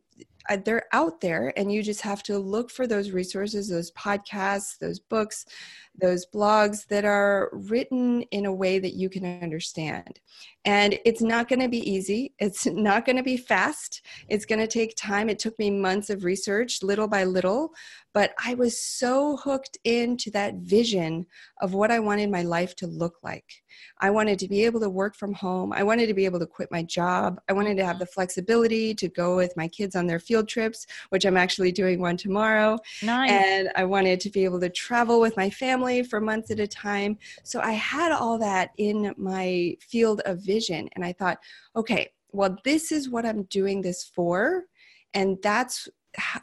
[0.64, 5.00] they're out there and you just have to look for those resources those podcasts those
[5.00, 5.46] books
[6.00, 10.20] those blogs that are written in a way that you can understand.
[10.66, 12.34] And it's not going to be easy.
[12.40, 14.02] It's not going to be fast.
[14.30, 15.30] It's going to take time.
[15.30, 17.74] It took me months of research, little by little,
[18.14, 21.26] but I was so hooked into that vision
[21.62, 23.64] of what I wanted my life to look like.
[24.00, 25.74] I wanted to be able to work from home.
[25.74, 27.42] I wanted to be able to quit my job.
[27.50, 28.14] I wanted to have the mm-hmm.
[28.14, 32.18] flexibility to go with my kids on their field trips, which I'm actually doing one
[32.18, 32.78] tomorrow.
[33.02, 33.32] Nice.
[33.32, 36.68] And I wanted to be able to travel with my family for months at a
[36.68, 37.18] time.
[37.44, 40.90] So I had all that in my field of vision.
[40.96, 41.40] And I thought,
[41.76, 44.64] okay, well, this is what I'm doing this for.
[45.14, 45.88] And that's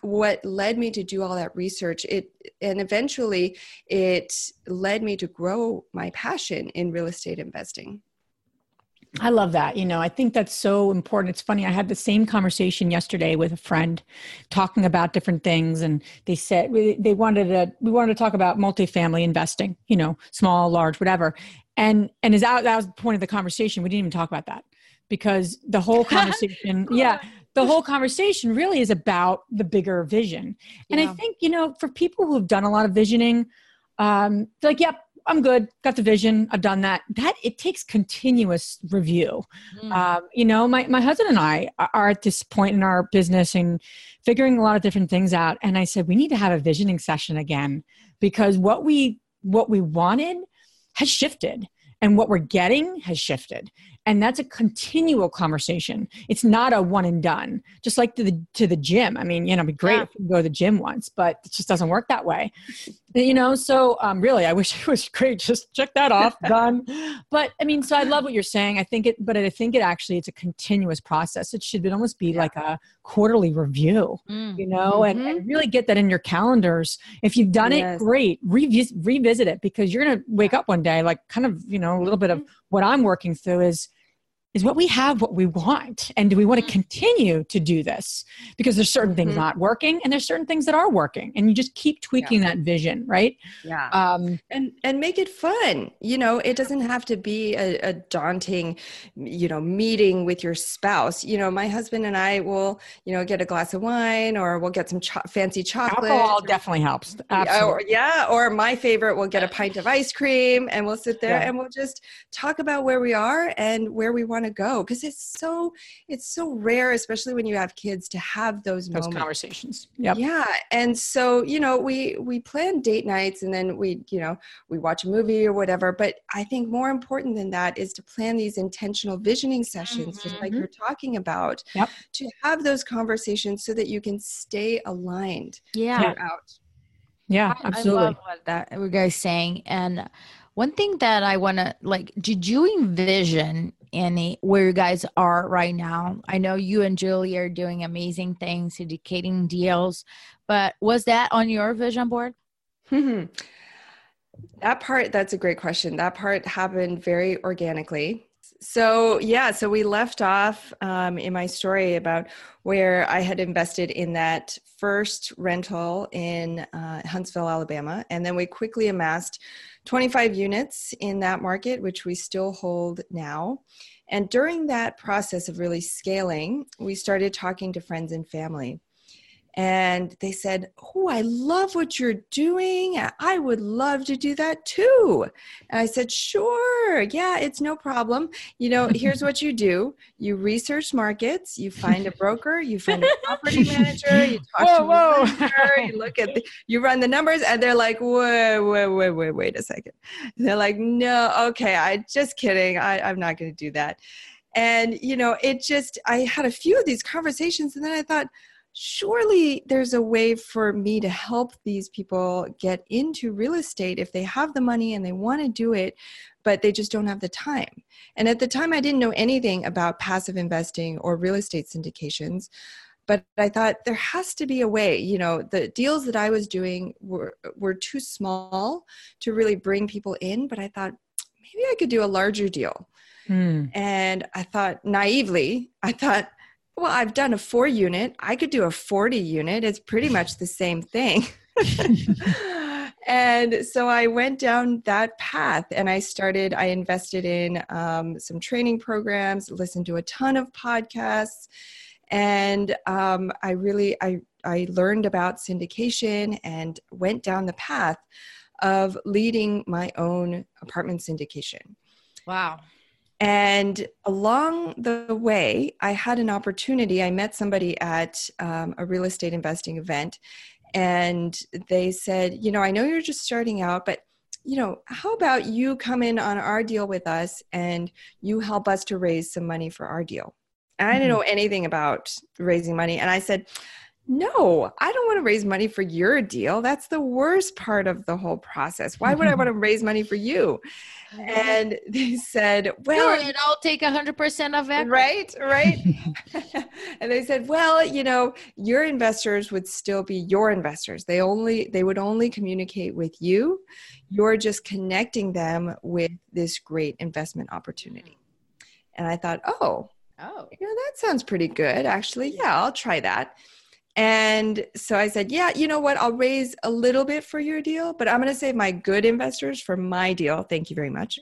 [0.01, 4.35] what led me to do all that research it and eventually it
[4.67, 8.01] led me to grow my passion in real estate investing
[9.19, 9.77] I love that.
[9.77, 11.31] You know, I think that's so important.
[11.31, 11.67] It's funny.
[11.67, 14.01] I had the same conversation yesterday with a friend
[14.51, 15.81] talking about different things.
[15.81, 20.17] And they said they wanted to, we wanted to talk about multifamily investing, you know,
[20.31, 21.35] small, large, whatever.
[21.77, 23.83] And, and as that, that was the point of the conversation.
[23.83, 24.65] We didn't even talk about that
[25.09, 27.21] because the whole conversation, yeah,
[27.55, 30.57] the whole conversation really is about the bigger vision.
[30.89, 31.11] And yeah.
[31.11, 33.47] I think, you know, for people who have done a lot of visioning,
[33.99, 37.03] um, like, yep, I'm good, got the vision, I've done that.
[37.11, 39.45] That it takes continuous review.
[39.83, 39.93] Mm.
[39.93, 43.55] Um, you know, my, my husband and I are at this point in our business
[43.55, 43.81] and
[44.25, 45.59] figuring a lot of different things out.
[45.63, 47.85] And I said, we need to have a visioning session again
[48.21, 50.37] because what we what we wanted
[50.95, 51.67] has shifted
[52.01, 53.71] and what we're getting has shifted
[54.11, 56.09] and that's a continual conversation.
[56.29, 59.17] It's not a one and done just like to the to the gym.
[59.17, 60.03] I mean you know it'd be great yeah.
[60.03, 62.51] if you go to the gym once but it just doesn't work that way.
[63.15, 65.39] You know so um, really i wish it was great.
[65.39, 66.35] Just check that off.
[66.49, 66.85] Done.
[67.31, 68.81] But i mean so i love what you're saying.
[68.81, 71.55] I think it but i think it actually it's a continuous process.
[71.55, 74.59] It should almost be like a quarterly review mm.
[74.59, 75.19] you know mm-hmm.
[75.19, 76.99] and, and, really get that in your calendars.
[77.23, 78.01] If you've done yes.
[78.01, 78.41] it great.
[78.45, 82.01] Revisit revisit it because you're gonna wake up one day like kind of you know
[82.01, 82.53] a little bit of mm-hmm.
[82.71, 83.89] what i'm working through is
[84.53, 86.73] is what we have what we want and do we want to mm-hmm.
[86.73, 88.25] continue to do this
[88.57, 89.41] because there's certain things mm-hmm.
[89.41, 92.49] not working and there's certain things that are working and you just keep tweaking yeah.
[92.49, 97.05] that vision right yeah um, and and make it fun you know it doesn't have
[97.05, 98.77] to be a, a daunting
[99.15, 103.25] you know meeting with your spouse you know my husband and i will you know
[103.25, 107.17] get a glass of wine or we'll get some cho- fancy chocolate alcohol definitely helps
[107.31, 107.71] Absolutely.
[107.71, 111.21] Or, yeah or my favorite we'll get a pint of ice cream and we'll sit
[111.21, 111.49] there yeah.
[111.49, 114.83] and we'll just talk about where we are and where we want want to go
[114.83, 115.73] because it's so
[116.09, 119.17] it's so rare especially when you have kids to have those, those moments.
[119.17, 124.01] conversations yeah yeah and so you know we we plan date nights and then we
[124.11, 124.37] you know
[124.69, 128.03] we watch a movie or whatever but i think more important than that is to
[128.03, 130.29] plan these intentional visioning sessions mm-hmm.
[130.29, 130.59] just like mm-hmm.
[130.59, 131.89] you're talking about yep.
[132.13, 136.59] to have those conversations so that you can stay aligned yeah throughout.
[137.29, 140.09] yeah absolutely I love what that you guys saying and
[140.55, 145.49] one thing that I want to like, did you envision any where you guys are
[145.49, 146.21] right now?
[146.29, 150.05] I know you and Julie are doing amazing things, syndicating deals,
[150.47, 152.35] but was that on your vision board?
[152.91, 155.97] that part, that's a great question.
[155.97, 158.27] That part happened very organically.
[158.63, 162.27] So, yeah, so we left off um, in my story about
[162.63, 168.05] where I had invested in that first rental in uh, Huntsville, Alabama.
[168.11, 169.41] And then we quickly amassed
[169.85, 173.59] 25 units in that market, which we still hold now.
[174.09, 178.81] And during that process of really scaling, we started talking to friends and family
[179.55, 183.01] and they said, Oh, I love what you're doing.
[183.19, 185.27] I would love to do that too.
[185.69, 187.03] And I said, Sure.
[187.03, 188.31] Yeah, it's no problem.
[188.59, 193.03] You know, here's what you do you research markets, you find a broker, you find
[193.03, 195.25] a property manager, you talk whoa, to whoa.
[195.25, 199.11] Manager, you look at the, you run the numbers, and they're like, Wait, wait, wait,
[199.11, 199.93] wait, wait a second.
[200.37, 202.79] And they're like, No, okay, I just kidding.
[202.79, 203.99] I, I'm not going to do that.
[204.55, 208.03] And, you know, it just, I had a few of these conversations, and then I
[208.03, 208.27] thought,
[208.73, 214.13] surely there's a way for me to help these people get into real estate if
[214.13, 215.95] they have the money and they want to do it
[216.45, 217.83] but they just don't have the time
[218.17, 222.49] and at the time i didn't know anything about passive investing or real estate syndications
[223.09, 226.31] but i thought there has to be a way you know the deals that i
[226.31, 228.87] was doing were were too small
[229.19, 230.93] to really bring people in but i thought
[231.41, 232.89] maybe i could do a larger deal
[233.29, 233.69] mm.
[233.75, 236.31] and i thought naively i thought
[236.77, 238.17] well, I've done a four unit.
[238.19, 239.65] I could do a 40 unit.
[239.65, 241.27] It's pretty much the same thing.
[243.07, 248.41] and so I went down that path and I started, I invested in um, some
[248.41, 251.49] training programs, listened to a ton of podcasts.
[252.11, 257.99] And um, I really, I, I learned about syndication and went down the path
[258.63, 261.77] of leading my own apartment syndication.
[262.27, 262.61] Wow.
[263.21, 267.03] And along the way, I had an opportunity.
[267.03, 270.19] I met somebody at um, a real estate investing event,
[270.73, 274.01] and they said, You know, I know you're just starting out, but
[274.43, 278.69] you know, how about you come in on our deal with us and you help
[278.69, 280.35] us to raise some money for our deal?
[280.79, 281.19] And I didn't mm-hmm.
[281.19, 282.99] know anything about raising money.
[282.99, 283.47] And I said,
[284.11, 286.61] no, I don't want to raise money for your deal.
[286.63, 288.99] That's the worst part of the whole process.
[288.99, 289.39] Why would I mm-hmm.
[289.39, 290.61] want to raise money for you?
[291.17, 294.89] And they said, well, sure, and I'll take a hundred percent of it.
[294.89, 295.79] Right, right.
[297.01, 301.05] and they said, well, you know, your investors would still be your investors.
[301.05, 303.61] They only, they would only communicate with you.
[304.09, 308.19] You're just connecting them with this great investment opportunity.
[308.19, 308.67] Mm-hmm.
[308.97, 309.89] And I thought, oh,
[310.23, 310.49] Oh.
[310.59, 312.37] you know, that sounds pretty good, actually.
[312.37, 313.37] Yeah, I'll try that.
[313.97, 315.97] And so I said, yeah, you know what?
[315.97, 319.05] I'll raise a little bit for your deal, but I'm going to save my good
[319.05, 320.43] investors for my deal.
[320.43, 321.19] Thank you very much.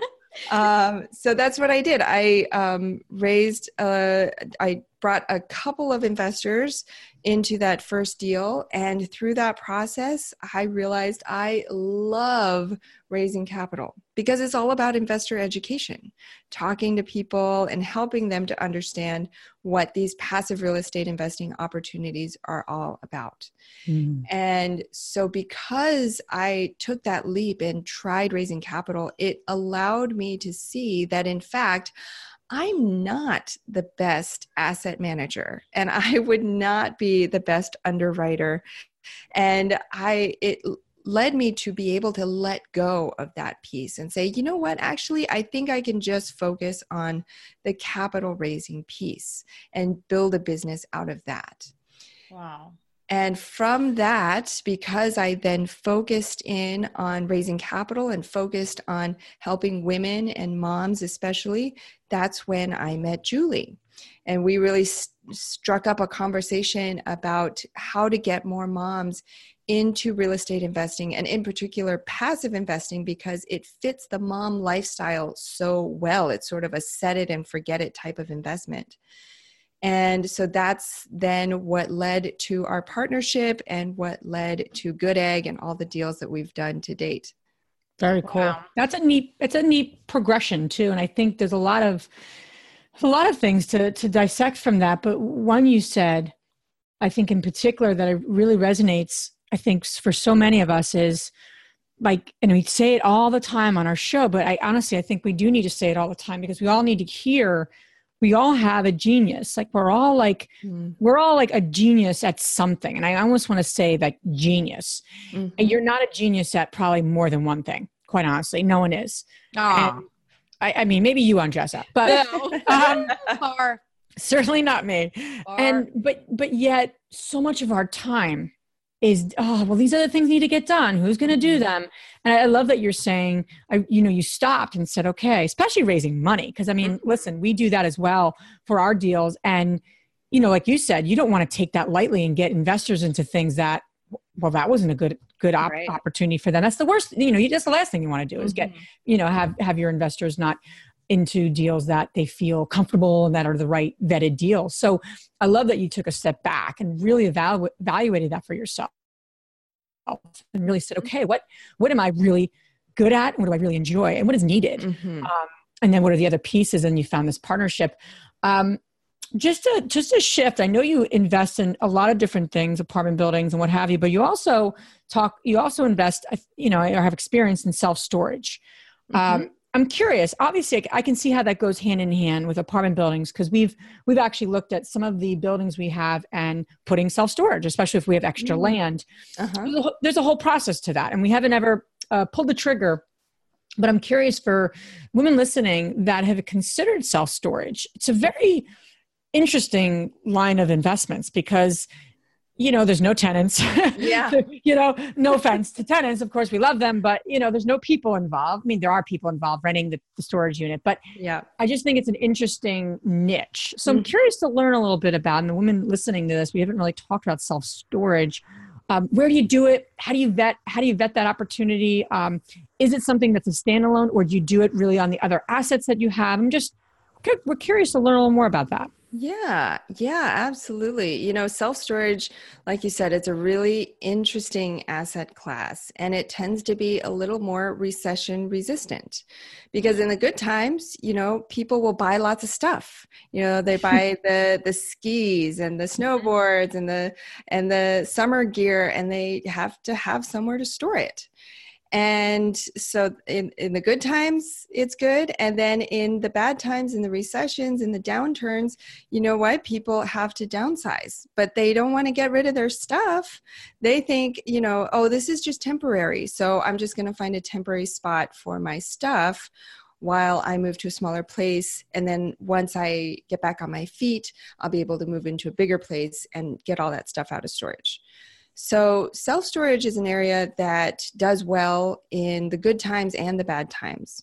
[0.50, 2.00] um, so that's what I did.
[2.00, 4.26] I um, raised, uh,
[4.60, 6.84] I brought a couple of investors
[7.24, 8.66] into that first deal.
[8.72, 12.78] And through that process, I realized I love
[13.10, 16.12] raising capital because it's all about investor education,
[16.50, 19.28] talking to people and helping them to understand
[19.62, 23.50] what these passive real estate investing opportunities are all about.
[23.86, 24.24] Mm.
[24.30, 30.52] And so, because I took that leap and tried raising capital, it allowed me to
[30.52, 31.92] see that, in fact,
[32.54, 38.62] I'm not the best asset manager and I would not be the best underwriter.
[39.34, 40.60] And I, it
[41.06, 44.56] led me to be able to let go of that piece and say, you know
[44.56, 47.24] what, actually, I think I can just focus on
[47.64, 51.72] the capital raising piece and build a business out of that.
[52.30, 52.74] Wow.
[53.12, 59.84] And from that, because I then focused in on raising capital and focused on helping
[59.84, 61.76] women and moms, especially,
[62.08, 63.76] that's when I met Julie.
[64.24, 69.22] And we really st- struck up a conversation about how to get more moms
[69.68, 75.34] into real estate investing and, in particular, passive investing because it fits the mom lifestyle
[75.36, 76.30] so well.
[76.30, 78.96] It's sort of a set it and forget it type of investment.
[79.82, 85.58] And so that's then what led to our partnership and what led to Goodegg and
[85.58, 87.34] all the deals that we've done to date.
[87.98, 88.42] Very cool.
[88.42, 88.64] Wow.
[88.76, 89.34] That's a neat.
[89.40, 92.08] It's a neat progression too, and I think there's a lot of
[93.02, 95.02] a lot of things to to dissect from that.
[95.02, 96.32] But one you said,
[97.00, 99.30] I think in particular that it really resonates.
[99.52, 101.30] I think for so many of us is
[102.00, 104.28] like, and we say it all the time on our show.
[104.28, 106.60] But I honestly, I think we do need to say it all the time because
[106.60, 107.68] we all need to hear.
[108.22, 109.56] We all have a genius.
[109.58, 110.48] Like we're all like
[111.00, 112.96] we're all like a genius at something.
[112.96, 115.02] And I almost want to say that genius.
[115.32, 115.52] Mhm.
[115.58, 118.62] And you're not a genius at probably more than one thing, quite honestly.
[118.62, 119.24] No one is.
[120.60, 122.26] I, I mean, maybe you, Andresa, but
[122.68, 123.06] um,
[123.38, 123.82] Far,
[124.16, 125.10] certainly not me.
[125.44, 125.60] far.
[125.60, 128.52] And but but yet, so much of our time
[129.02, 130.96] is oh well, these other things need to get done.
[130.96, 131.86] Who's going to do them?
[132.24, 135.82] And I love that you're saying, I, you know, you stopped and said, okay, especially
[135.82, 138.34] raising money, because I mean, listen, we do that as well
[138.64, 139.82] for our deals, and
[140.30, 143.02] you know, like you said, you don't want to take that lightly and get investors
[143.02, 143.82] into things that
[144.36, 145.88] well, that wasn't a good good op- Right.
[145.88, 146.62] opportunity for them.
[146.62, 147.12] That's the worst.
[147.16, 148.76] You know, you that's the last thing you want to do is get Mhm.
[149.04, 150.56] you know have have your investors not
[151.08, 154.74] into deals that they feel comfortable and that are the right vetted deals.
[154.74, 155.00] So
[155.40, 158.90] i love that you took a step back and really evalu- evaluated that for yourself
[160.06, 161.42] and really said okay what
[161.78, 162.50] what am i really
[162.94, 164.80] good at and what do i really enjoy and what is needed?
[164.80, 165.22] Mhm.
[165.22, 165.48] um,
[165.82, 166.84] and then what are the other pieces?
[166.84, 167.96] And you found this partnership.
[168.42, 168.78] Um,
[169.36, 170.60] just a just a shift.
[170.60, 173.90] I know you invest in a lot of different things apartment buildings and what have
[173.90, 174.74] you but you also
[175.08, 176.26] talk you also invest
[176.56, 178.60] you know or have experience in self storage
[179.14, 182.94] um, i'm curious obviously i can see how that goes hand in hand with apartment
[182.94, 183.74] buildings because we've
[184.06, 187.98] we've actually looked at some of the buildings we have and putting self storage especially
[187.98, 188.60] if we have extra Mm.
[188.60, 189.04] land
[189.38, 189.52] Uh-huh.
[189.64, 192.48] there's a, whole- there's a whole process to that and we haven't ever uh, pulled
[192.48, 193.04] the trigger
[193.78, 194.74] but i'm curious for
[195.14, 198.66] women listening that have considered self-storage it's a very
[199.32, 201.88] interesting line of investments because
[202.56, 203.60] you know there's no tenants
[203.96, 204.30] Yeah.
[204.64, 207.64] you know no offense to tenants of course we love them but you know there's
[207.66, 210.98] no people involved i mean there are people involved renting the, the storage unit but
[211.16, 211.40] Yeah.
[211.58, 213.74] I just think it's an interesting niche.
[213.78, 213.98] So Mm.
[213.98, 216.60] I'm curious to learn a little bit about, and the women listening to this, we
[216.60, 218.42] haven't really talked about self storage.
[218.88, 219.90] Um, where do you do it?
[219.98, 220.56] How do you vet?
[220.66, 222.04] How do you vet that opportunity?
[222.10, 222.40] Um,
[222.78, 225.42] is it something that's a standalone, or do you do it really on the other
[225.48, 226.38] assets that you have?
[226.40, 226.74] I'm just
[227.46, 228.90] we're curious to learn a little more about that.
[229.14, 231.16] Yeah, yeah, absolutely.
[231.16, 232.30] You know, self storage,
[232.66, 237.10] like you said, it's a really interesting asset class and it tends to be a
[237.10, 239.24] little more recession resistant
[239.70, 243.06] because in the good times, you know, people will buy lots of stuff.
[243.32, 247.12] You know, they buy the the skis and the snowboards and the
[247.48, 251.28] and the summer gear and they have to have somewhere to store it
[251.92, 256.94] and so in, in the good times it's good and then in the bad times
[256.94, 258.76] in the recessions in the downturns
[259.10, 262.54] you know what people have to downsize but they don't want to get rid of
[262.54, 263.40] their stuff
[263.80, 267.36] they think you know oh this is just temporary so i'm just going to find
[267.36, 269.50] a temporary spot for my stuff
[270.02, 271.84] while I move to a smaller place.
[271.94, 275.48] And then once I get back on my feet, I'll be able to move into
[275.48, 278.00] a bigger place and get all that stuff out of storage.
[278.54, 283.44] So, self storage is an area that does well in the good times and the
[283.44, 284.22] bad times.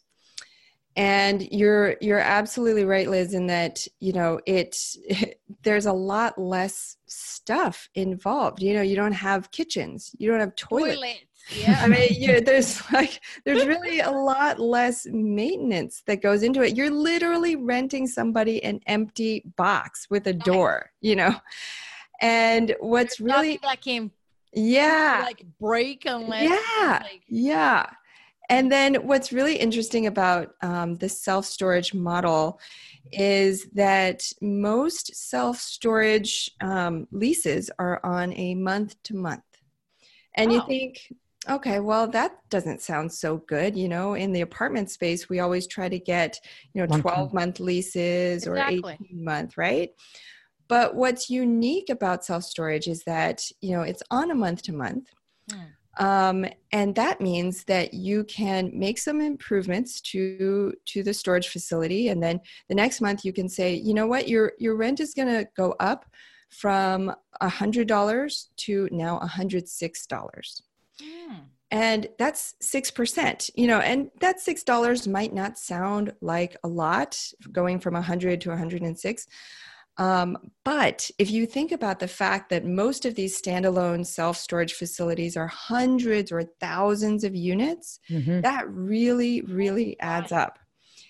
[0.95, 4.75] and you're you're absolutely right liz in that you know it,
[5.05, 8.61] it, there's a lot less stuff involved.
[8.61, 10.15] You know you don't have kitchens.
[10.17, 10.95] You don't have toilets.
[10.95, 11.19] Toilet.
[11.55, 11.79] yeah.
[11.83, 16.75] I mean you, there's like there's really a lot less maintenance that goes into it.
[16.75, 21.35] You're literally renting somebody an empty box with a door you know?
[22.21, 24.11] And what's there's really that came
[24.53, 27.85] yeah like break unless yeah like- yeah
[28.49, 32.59] and then what's really interesting about um, the self storage model
[33.11, 39.43] is that most self storage um, leases are on a month to month.
[40.35, 40.55] And oh.
[40.55, 41.13] you think,
[41.47, 43.77] okay, well, that doesn't sound so good.
[43.77, 46.39] You know, in the apartment space, we always try to get,
[46.73, 48.79] you know, 12 month leases exactly.
[48.79, 49.91] or 18 month, right?
[50.69, 54.73] But what's unique about self storage is that, you know, it's on a month to
[54.73, 55.09] month.
[55.51, 55.59] Hmm.
[55.97, 62.07] Um, and that means that you can make some improvements to to the storage facility
[62.07, 62.39] and then
[62.69, 65.45] the next month you can say you know what your your rent is going to
[65.57, 66.05] go up
[66.49, 70.61] from a hundred dollars to now a hundred six dollars
[71.01, 71.41] mm.
[71.71, 76.67] and that's six percent you know and that six dollars might not sound like a
[76.67, 77.19] lot
[77.51, 79.27] going from a hundred to a hundred and six
[79.99, 84.73] um, but if you think about the fact that most of these standalone self storage
[84.73, 88.39] facilities are hundreds or thousands of units, mm-hmm.
[88.39, 90.57] that really, really adds up.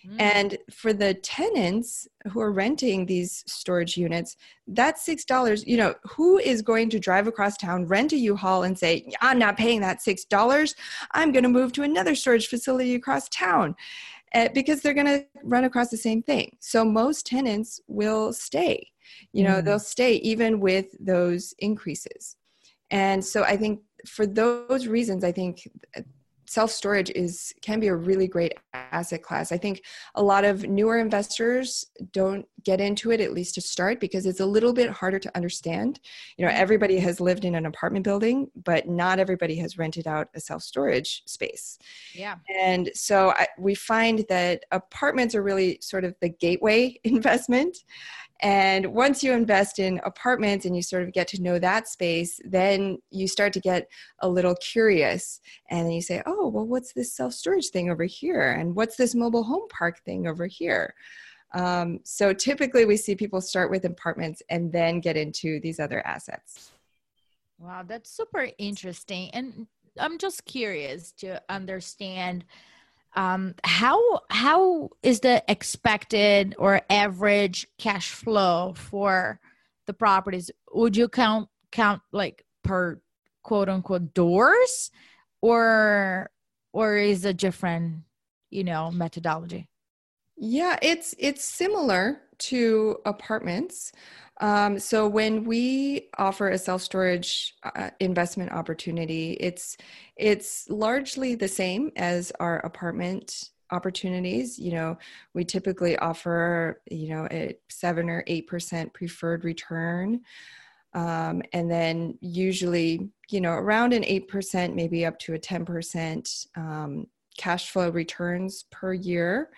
[0.08, 0.16] Mm.
[0.22, 6.40] And for the tenants who are renting these storage units, that $6, you know, who
[6.40, 10.00] is going to drive across town, rent a U-Haul and say, I'm not paying that
[10.00, 10.76] $6.
[11.12, 13.76] I'm going to move to another storage facility across town
[14.34, 16.56] uh, because they're going to run across the same thing.
[16.60, 18.88] So most tenants will stay.
[19.34, 19.66] You know, mm.
[19.66, 22.36] they'll stay even with those increases.
[22.92, 25.68] And so I think for those reasons, I think
[26.48, 28.54] self storage is can be a really great
[28.92, 29.52] asset class.
[29.52, 29.84] I think
[30.16, 34.40] a lot of newer investors don't get into it at least to start because it's
[34.40, 36.00] a little bit harder to understand.
[36.38, 40.30] You know, everybody has lived in an apartment building, but not everybody has rented out
[40.36, 41.78] a self storage space.
[42.14, 42.36] Yeah.
[42.60, 47.78] And so I, we find that apartments are really sort of the gateway investment
[48.42, 52.40] and once you invest in apartments and you sort of get to know that space,
[52.46, 55.42] then you start to get a little curious.
[55.70, 58.52] And you say, oh, well, what's this self storage thing over here?
[58.52, 60.96] And what's this mobile home park thing over here?
[61.54, 66.06] Um, so typically we see people start with apartments and then get into these other
[66.08, 66.72] assets.
[67.58, 69.32] Wow, that's super interesting.
[69.32, 69.68] And
[70.00, 72.46] I'm just curious to understand
[73.16, 79.42] um, how how is the expected or average cash flow for
[79.88, 80.52] the properties?
[80.72, 83.02] Would you count count like per
[83.44, 84.92] quote unquote doors,
[85.42, 86.30] or
[86.72, 88.04] or is it different
[88.50, 89.68] you know methodology?
[90.38, 93.92] Yeah, it's it's similar to apartments.
[94.42, 99.76] Um, so when we offer a self storage uh, investment opportunity, it's
[100.16, 104.58] it's largely the same as our apartment opportunities.
[104.58, 104.98] You know,
[105.34, 110.22] we typically offer you know a seven or eight percent preferred return.
[110.94, 117.06] Um, and then usually, you know, around an 8%, maybe up to a 10% um,
[117.40, 119.50] cash flow returns per year.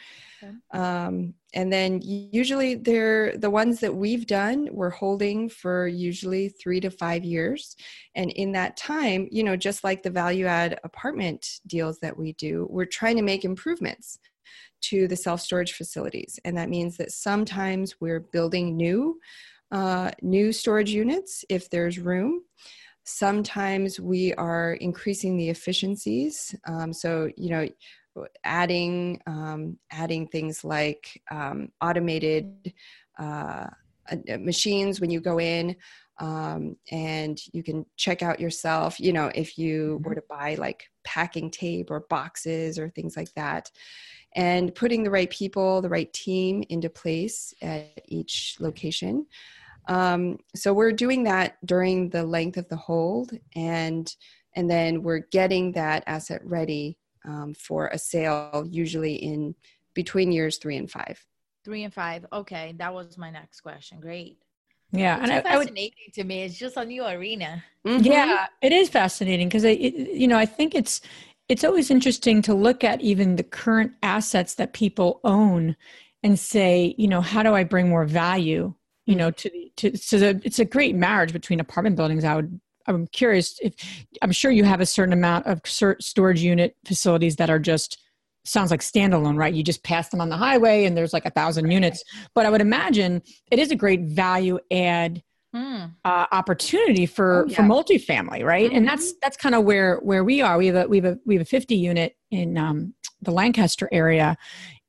[0.42, 0.54] Okay.
[0.72, 6.80] Um, and then usually they're the ones that we've done, we're holding for usually three
[6.80, 7.76] to five years.
[8.16, 12.34] And in that time, you know, just like the value add apartment deals that we
[12.34, 14.20] do, we're trying to make improvements
[14.82, 16.40] to the self storage facilities.
[16.46, 19.20] And that means that sometimes we're building new.
[19.72, 22.42] Uh, new storage units if there's room.
[23.12, 26.56] Sometimes we are increasing the efficiencies.
[26.68, 27.68] Um, so, you know,
[28.44, 32.74] adding um, adding things like um, automated
[33.18, 33.68] uh,
[34.12, 35.76] uh, machines when you go in
[36.20, 40.10] um, and you can check out yourself you know if you mm-hmm.
[40.10, 43.72] were to buy like packing tape or boxes or things like that
[44.36, 49.26] and putting the right people the right team into place at each location
[49.88, 54.16] um, so we're doing that during the length of the hold and
[54.56, 59.56] and then we're getting that asset ready um, for a sale, usually in
[59.94, 61.26] between years three and five.
[61.64, 62.26] Three and five.
[62.34, 64.00] Okay, that was my next question.
[64.00, 64.38] Great.
[64.92, 66.44] Yeah, it's and I, fascinating I would, to me.
[66.44, 67.64] It's just a new arena.
[67.86, 68.04] Mm-hmm.
[68.04, 71.02] Yeah, it is fascinating because I, you know, I think it's
[71.48, 75.76] it's always interesting to look at even the current assets that people own
[76.24, 78.74] and say, you know, how do I bring more value?
[79.12, 82.24] You know, to the to so the, it's a great marriage between apartment buildings.
[82.24, 83.74] I would I'm curious if
[84.22, 88.00] I'm sure you have a certain amount of storage unit facilities that are just
[88.44, 89.54] sounds like standalone, right?
[89.54, 92.04] You just pass them on the highway and there's like a thousand units.
[92.34, 95.22] But I would imagine it is a great value add
[95.56, 95.94] mm.
[96.06, 97.56] uh, opportunity for oh, yeah.
[97.56, 98.68] for multifamily, right?
[98.68, 98.78] Mm-hmm.
[98.78, 100.58] And that's that's kind of where where we are.
[100.58, 103.88] We have a we have a we have a 50 unit in um, the Lancaster
[103.92, 104.38] area,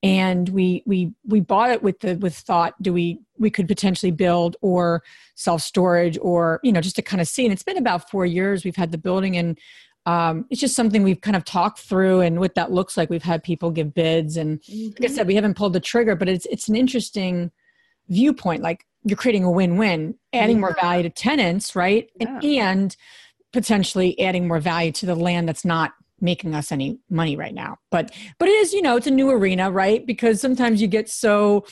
[0.02, 4.10] and we we we bought it with the with thought do we we could potentially
[4.10, 5.02] build or
[5.34, 8.26] self storage or you know just to kind of see and it's been about four
[8.26, 9.58] years we've had the building and
[10.04, 13.22] um, it's just something we've kind of talked through and what that looks like we've
[13.22, 14.86] had people give bids and mm-hmm.
[14.86, 15.14] like i mm-hmm.
[15.14, 17.50] said we haven't pulled the trigger but it's it's an interesting
[18.08, 20.60] viewpoint like you're creating a win-win adding yeah.
[20.60, 22.28] more value to tenants right yeah.
[22.28, 22.96] and, and
[23.52, 25.92] potentially adding more value to the land that's not
[26.22, 27.76] making us any money right now.
[27.90, 30.06] But but it is you know it's a new arena right?
[30.06, 31.64] Because sometimes you get so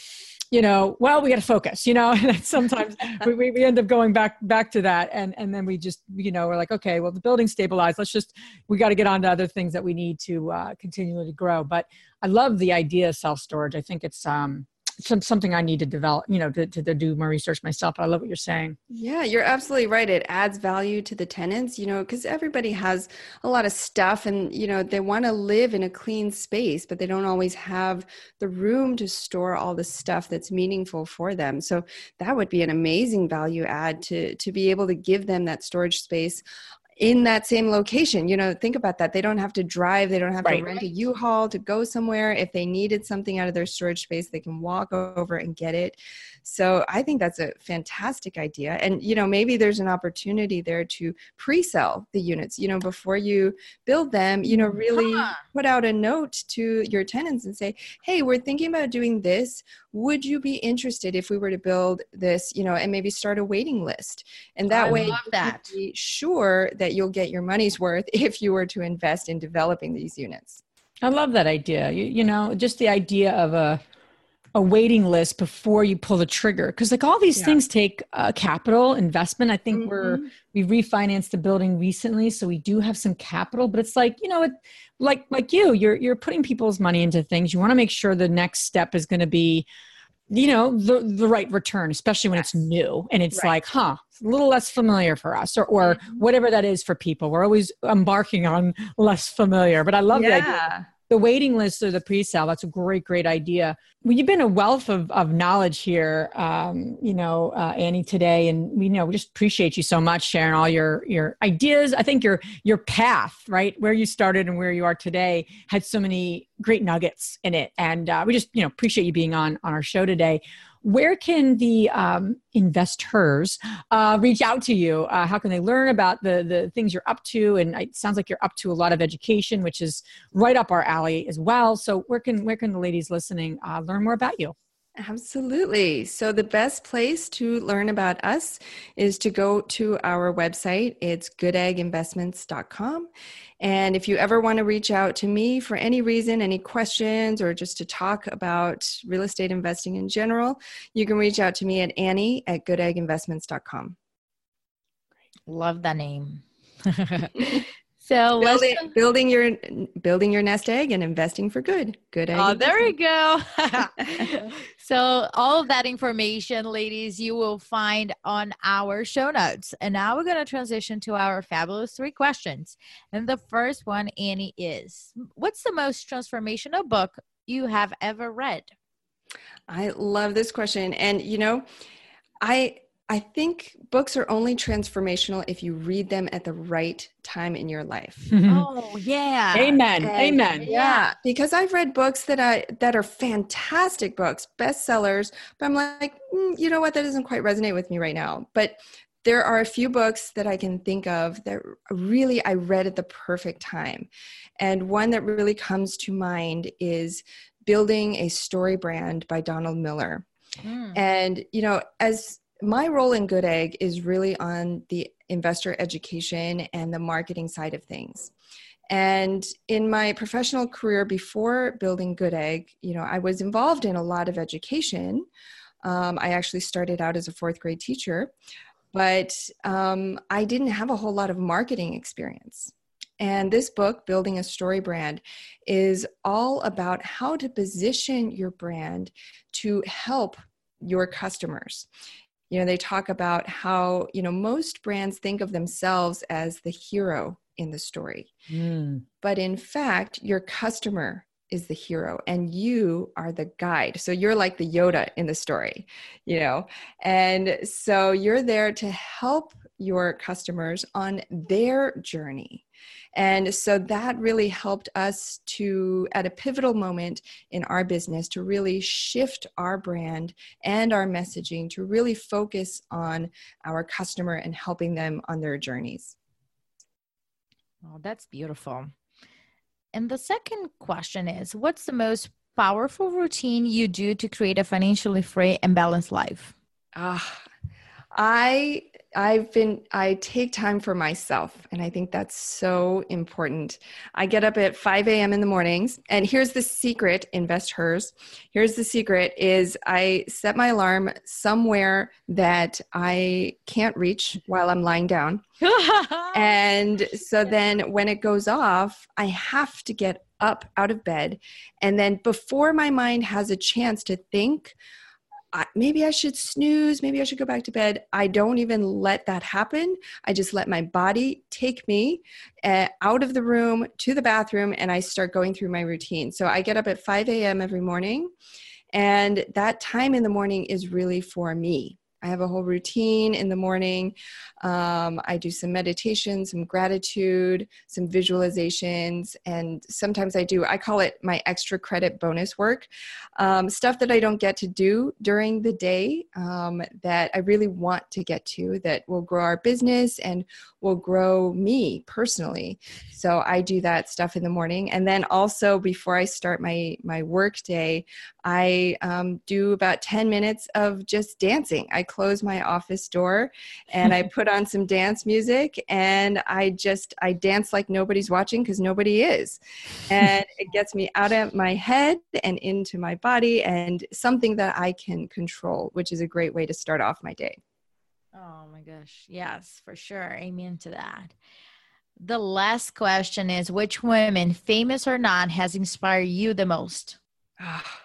[0.51, 2.13] you know well we got to focus you know?
[2.21, 2.97] And sometimes
[3.27, 5.09] we, we end up going back back to that.
[5.13, 7.99] And and then we just you know we're like okay well the building stabilized.
[7.99, 8.37] Let's just
[8.69, 11.65] we got to get on to other things that we need to uh, continually grow.
[11.65, 11.87] But
[12.23, 14.67] i love the idea of self storage i think it's um
[15.01, 17.95] some, something I need to develop, you know, to, to, to, do more research myself.
[17.97, 18.77] But I love what you're saying.
[18.89, 20.09] Yeah, you're absolutely right.
[20.09, 23.09] It adds value to the tenants, you know, because everybody has
[23.43, 26.87] a lot of stuff and, you know, they want to live in a clean space,
[26.87, 28.07] but they don't always have
[28.39, 31.61] the room to store all the stuff that's meaningful for them.
[31.61, 31.85] So
[32.19, 35.65] that would be an amazing value add to, to be able to give them that
[35.65, 36.43] storage space
[37.01, 38.29] in that same location.
[38.29, 39.13] You know, think about that.
[39.13, 40.59] They don't have to drive, they don't have right.
[40.59, 42.33] to rent a U-Haul to go somewhere.
[42.33, 45.75] If they needed something out of their storage space, they can walk over and get
[45.75, 45.97] it.
[46.43, 48.75] So I think that's a fantastic idea.
[48.75, 52.79] And, you know, maybe there's an opportunity there to pre sell the units, you know,
[52.79, 55.35] before you build them, you know, really huh.
[55.53, 57.75] put out a note to your tenants and say,
[58.05, 59.63] hey, we're thinking about doing this.
[59.93, 63.39] Would you be interested if we were to build this, you know, and maybe start
[63.39, 64.25] a waiting list?
[64.57, 65.69] And that I way, that.
[65.73, 69.95] be sure that you'll get your money's worth if you were to invest in developing
[69.95, 70.63] these units.
[71.03, 71.91] I love that idea.
[71.91, 73.81] You, you know, just the idea of a
[74.55, 77.45] a waiting list before you pull the trigger because like all these yeah.
[77.45, 79.91] things take uh, capital investment i think mm-hmm.
[79.91, 80.19] we're
[80.55, 84.29] we refinanced the building recently so we do have some capital but it's like you
[84.29, 84.53] know it
[84.99, 88.15] like like you you're you're putting people's money into things you want to make sure
[88.15, 89.65] the next step is going to be
[90.29, 92.47] you know the the right return especially when yes.
[92.47, 93.51] it's new and it's right.
[93.51, 96.19] like huh it's a little less familiar for us or or mm-hmm.
[96.19, 100.41] whatever that is for people we're always embarking on less familiar but i love yeah.
[100.41, 103.77] that the waiting list or the pre-sale that's a great great idea.
[104.03, 108.49] Well, you've been a wealth of, of knowledge here um, you know uh, annie today
[108.49, 111.93] and we you know we just appreciate you so much sharing all your your ideas.
[111.93, 115.85] I think your your path right where you started and where you are today had
[115.85, 117.73] so many great nuggets in it.
[117.77, 120.41] And uh, we just you know appreciate you being on on our show today
[120.83, 123.59] where can the um, investors
[123.91, 125.05] uh, reach out to you?
[125.05, 127.57] Uh, how can they learn about the the things you're up to?
[127.57, 130.03] And it sounds like you're up to a lot of education, which is
[130.33, 131.77] right up our alley as well.
[131.77, 134.55] So where can where can the ladies listening uh, learn more about you?
[134.97, 136.05] Absolutely.
[136.05, 138.59] So, the best place to learn about us
[138.97, 140.97] is to go to our website.
[141.01, 143.09] It's goodegginvestments.com.
[143.61, 147.41] And if you ever want to reach out to me for any reason, any questions,
[147.41, 150.61] or just to talk about real estate investing in general,
[150.93, 153.97] you can reach out to me at Annie at goodegginvestments.com.
[155.47, 156.43] Love that name.
[158.11, 159.53] So building, building, your
[160.03, 161.97] building your nest egg and investing for good.
[162.11, 162.29] Good.
[162.29, 163.41] Oh, there we go.
[164.79, 169.75] so all of that information, ladies, you will find on our show notes.
[169.81, 172.77] And now we're going to transition to our fabulous three questions.
[173.13, 177.15] And the first one, Annie, is: What's the most transformational book
[177.47, 178.65] you have ever read?
[179.69, 181.63] I love this question, and you know,
[182.43, 182.79] I
[183.11, 187.69] I think books are only transformational if you read them at the right time in
[187.69, 188.17] your life.
[188.41, 188.59] Mm-hmm.
[188.59, 189.55] Oh, yeah.
[189.59, 190.05] Amen.
[190.05, 190.67] And Amen.
[190.69, 196.15] Yeah, because I've read books that I that are fantastic books, bestsellers, but I'm like,
[196.33, 198.49] mm, you know what, that doesn't quite resonate with me right now.
[198.55, 198.77] But
[199.25, 202.97] there are a few books that I can think of that really I read at
[202.97, 204.09] the perfect time.
[204.61, 207.23] And one that really comes to mind is
[207.67, 210.27] Building a StoryBrand by Donald Miller.
[210.63, 210.93] Mm.
[210.97, 216.93] And, you know, as my role in Goodegg is really on the investor education and
[216.93, 218.33] the marketing side of things.
[218.91, 224.03] And in my professional career before building Goodegg, you know, I was involved in a
[224.03, 225.25] lot of education.
[225.85, 228.33] Um, I actually started out as a fourth grade teacher,
[228.93, 229.33] but
[229.65, 232.73] um, I didn't have a whole lot of marketing experience.
[233.21, 235.21] And this book, Building a StoryBrand,
[235.67, 239.13] is all about how to position your brand
[239.53, 240.37] to help
[240.81, 241.87] your customers
[242.51, 246.71] you know they talk about how you know most brands think of themselves as the
[246.71, 249.01] hero in the story mm.
[249.23, 254.01] but in fact your customer is the hero and you are the guide.
[254.01, 255.87] So you're like the Yoda in the story,
[256.25, 256.67] you know?
[257.03, 262.65] And so you're there to help your customers on their journey.
[263.15, 268.43] And so that really helped us to, at a pivotal moment in our business, to
[268.43, 270.35] really shift our brand
[270.65, 273.31] and our messaging to really focus on
[273.65, 276.17] our customer and helping them on their journeys.
[277.85, 278.87] Oh, that's beautiful.
[279.93, 284.65] And the second question is What's the most powerful routine you do to create a
[284.65, 286.55] financially free and balanced life?
[286.95, 287.19] Uh,
[288.21, 288.83] I
[289.17, 293.79] I've been, I take time for myself, and I think that's so important.
[294.15, 295.33] I get up at 5 a.m.
[295.33, 298.13] in the mornings, and here's the secret InvestHers.
[298.53, 304.85] Here's the secret is I set my alarm somewhere that I can't reach while I'm
[304.85, 305.43] lying down.
[306.37, 311.41] and so then when it goes off, I have to get up out of bed.
[311.83, 314.77] And then before my mind has a chance to think,
[315.75, 318.05] Maybe I should snooze, maybe I should go back to bed.
[318.13, 319.97] I don't even let that happen.
[320.25, 322.23] I just let my body take me
[322.65, 326.33] uh, out of the room to the bathroom and I start going through my routine.
[326.33, 327.61] So I get up at 5 a.m.
[327.61, 328.31] every morning,
[328.93, 332.00] and that time in the morning is really for me.
[332.23, 334.15] I have a whole routine in the morning.
[334.63, 341.01] Um, I do some meditation, some gratitude, some visualizations, and sometimes I do, I call
[341.01, 342.87] it my extra credit bonus work.
[343.39, 347.69] Um, stuff that I don't get to do during the day um, that I really
[347.69, 350.45] want to get to that will grow our business and
[350.81, 352.79] will grow me personally.
[353.13, 354.91] So I do that stuff in the morning.
[354.91, 358.05] And then also before I start my, my work day,
[358.45, 361.87] I um, do about 10 minutes of just dancing.
[361.93, 363.53] I close my office door
[363.93, 368.63] and I put on some dance music and I just, I dance like nobody's watching
[368.63, 369.61] because nobody is.
[370.11, 374.79] And it gets me out of my head and into my body and something that
[374.79, 377.57] I can control, which is a great way to start off my day.
[378.35, 379.25] Oh my gosh.
[379.29, 380.37] Yes, for sure.
[380.39, 381.35] Amen to that.
[382.23, 387.19] The last question is which women, famous or not, has inspired you the most?
[387.59, 388.01] Ah,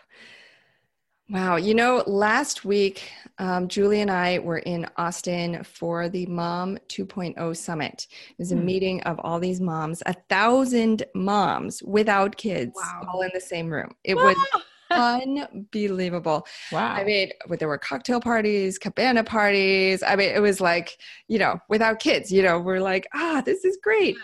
[1.30, 1.56] Wow.
[1.56, 7.58] You know, last week, um, Julie and I were in Austin for the Mom 2.0
[7.58, 8.08] Summit.
[8.30, 8.66] It was a hmm.
[8.66, 13.08] meeting of all these moms, a thousand moms without kids, wow.
[13.12, 13.96] all in the same room.
[14.04, 14.36] It was
[14.92, 16.46] unbelievable.
[16.72, 16.94] Wow.
[16.94, 20.04] I mean, there were cocktail parties, cabana parties.
[20.04, 20.98] I mean, it was like,
[21.28, 24.16] you know, without kids, you know, we're like, ah, this is great.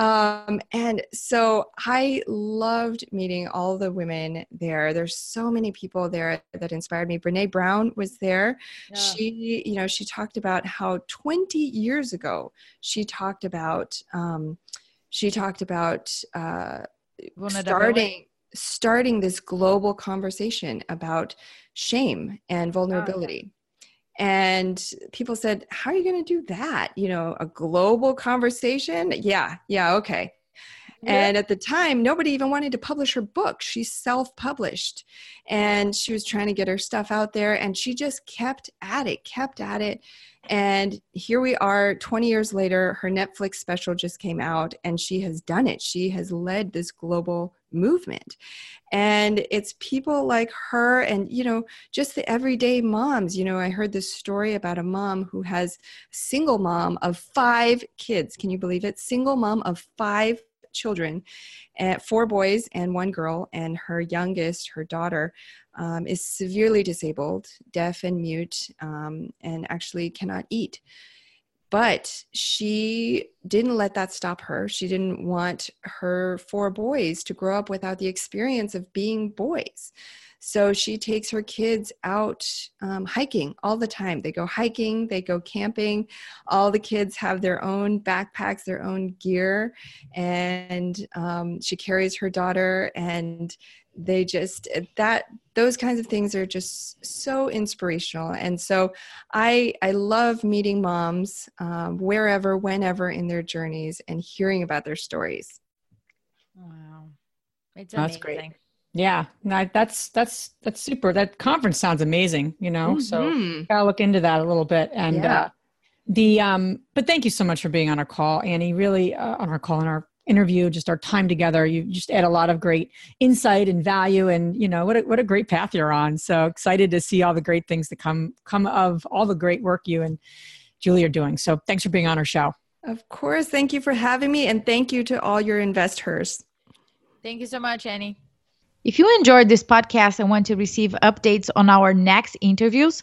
[0.00, 4.94] Um, and so I loved meeting all the women there.
[4.94, 7.18] There's so many people there that inspired me.
[7.18, 8.58] Brene Brown was there.
[8.90, 8.96] Yeah.
[8.96, 14.56] She, you know, she talked about how 20 years ago she talked about, um,
[15.10, 16.78] she talked about uh,
[17.50, 18.24] starting
[18.54, 21.34] starting this global conversation about
[21.74, 23.42] shame and vulnerability.
[23.46, 23.59] Oh,
[24.20, 26.92] And people said, How are you going to do that?
[26.94, 29.12] You know, a global conversation?
[29.16, 30.34] Yeah, yeah, okay.
[31.02, 31.28] Yeah.
[31.28, 33.62] And at the time, nobody even wanted to publish her book.
[33.62, 35.06] She self published
[35.48, 37.54] and she was trying to get her stuff out there.
[37.54, 40.02] And she just kept at it, kept at it.
[40.50, 42.98] And here we are 20 years later.
[43.00, 45.80] Her Netflix special just came out and she has done it.
[45.80, 48.36] She has led this global movement.
[48.92, 53.36] And it's people like her and you know just the everyday moms.
[53.36, 55.78] You know i heard this story about a mom who has
[56.10, 58.36] single mom of five kids.
[58.36, 58.98] Can you believe it?
[58.98, 60.40] Single mom of five
[60.72, 61.22] children
[61.78, 65.32] uh, four boys and one girl and her youngest her daughter
[65.76, 70.80] um, is severely disabled deaf and mute um, and actually cannot eat
[71.70, 74.68] but she didn't let that stop her.
[74.68, 79.92] She didn't want her four boys to grow up without the experience of being boys.
[80.42, 82.46] So she takes her kids out
[82.80, 84.22] um, hiking all the time.
[84.22, 86.08] They go hiking, they go camping.
[86.46, 89.74] All the kids have their own backpacks, their own gear.
[90.14, 93.54] And um, she carries her daughter, and
[93.96, 95.24] they just that
[95.54, 98.32] those kinds of things are just so inspirational.
[98.32, 98.92] And so
[99.32, 104.96] i i love meeting moms um, wherever whenever in their journeys and hearing about their
[104.96, 105.60] stories.
[106.54, 107.08] Wow.
[107.76, 108.12] It's amazing.
[108.12, 108.52] that's great.
[108.94, 109.26] yeah.
[109.44, 111.12] That's that's that's super.
[111.12, 112.96] That conference sounds amazing you know?
[112.96, 113.00] Mm-hmm.
[113.00, 114.90] so gotta look into that a little bit.
[114.92, 115.40] And yeah.
[115.40, 115.48] uh
[116.06, 118.72] the um but thank you so much for being on our call annie.
[118.72, 121.66] Really uh, on our call and our interview, just our time together.
[121.66, 125.00] You just add a lot of great insight and value, and you know what a,
[125.00, 126.18] what a great path you're on.
[126.18, 129.62] So excited to see all the great things that come come of all the great
[129.62, 130.18] work you and
[130.78, 131.36] Julie are doing.
[131.36, 132.52] So thanks for being on our show.
[132.84, 136.42] Of course, thank you for having me, and thank you to all your investors.
[137.22, 138.18] Thank you so much, Annie.
[138.82, 143.02] If you enjoyed this podcast and want to receive updates on our next interviews,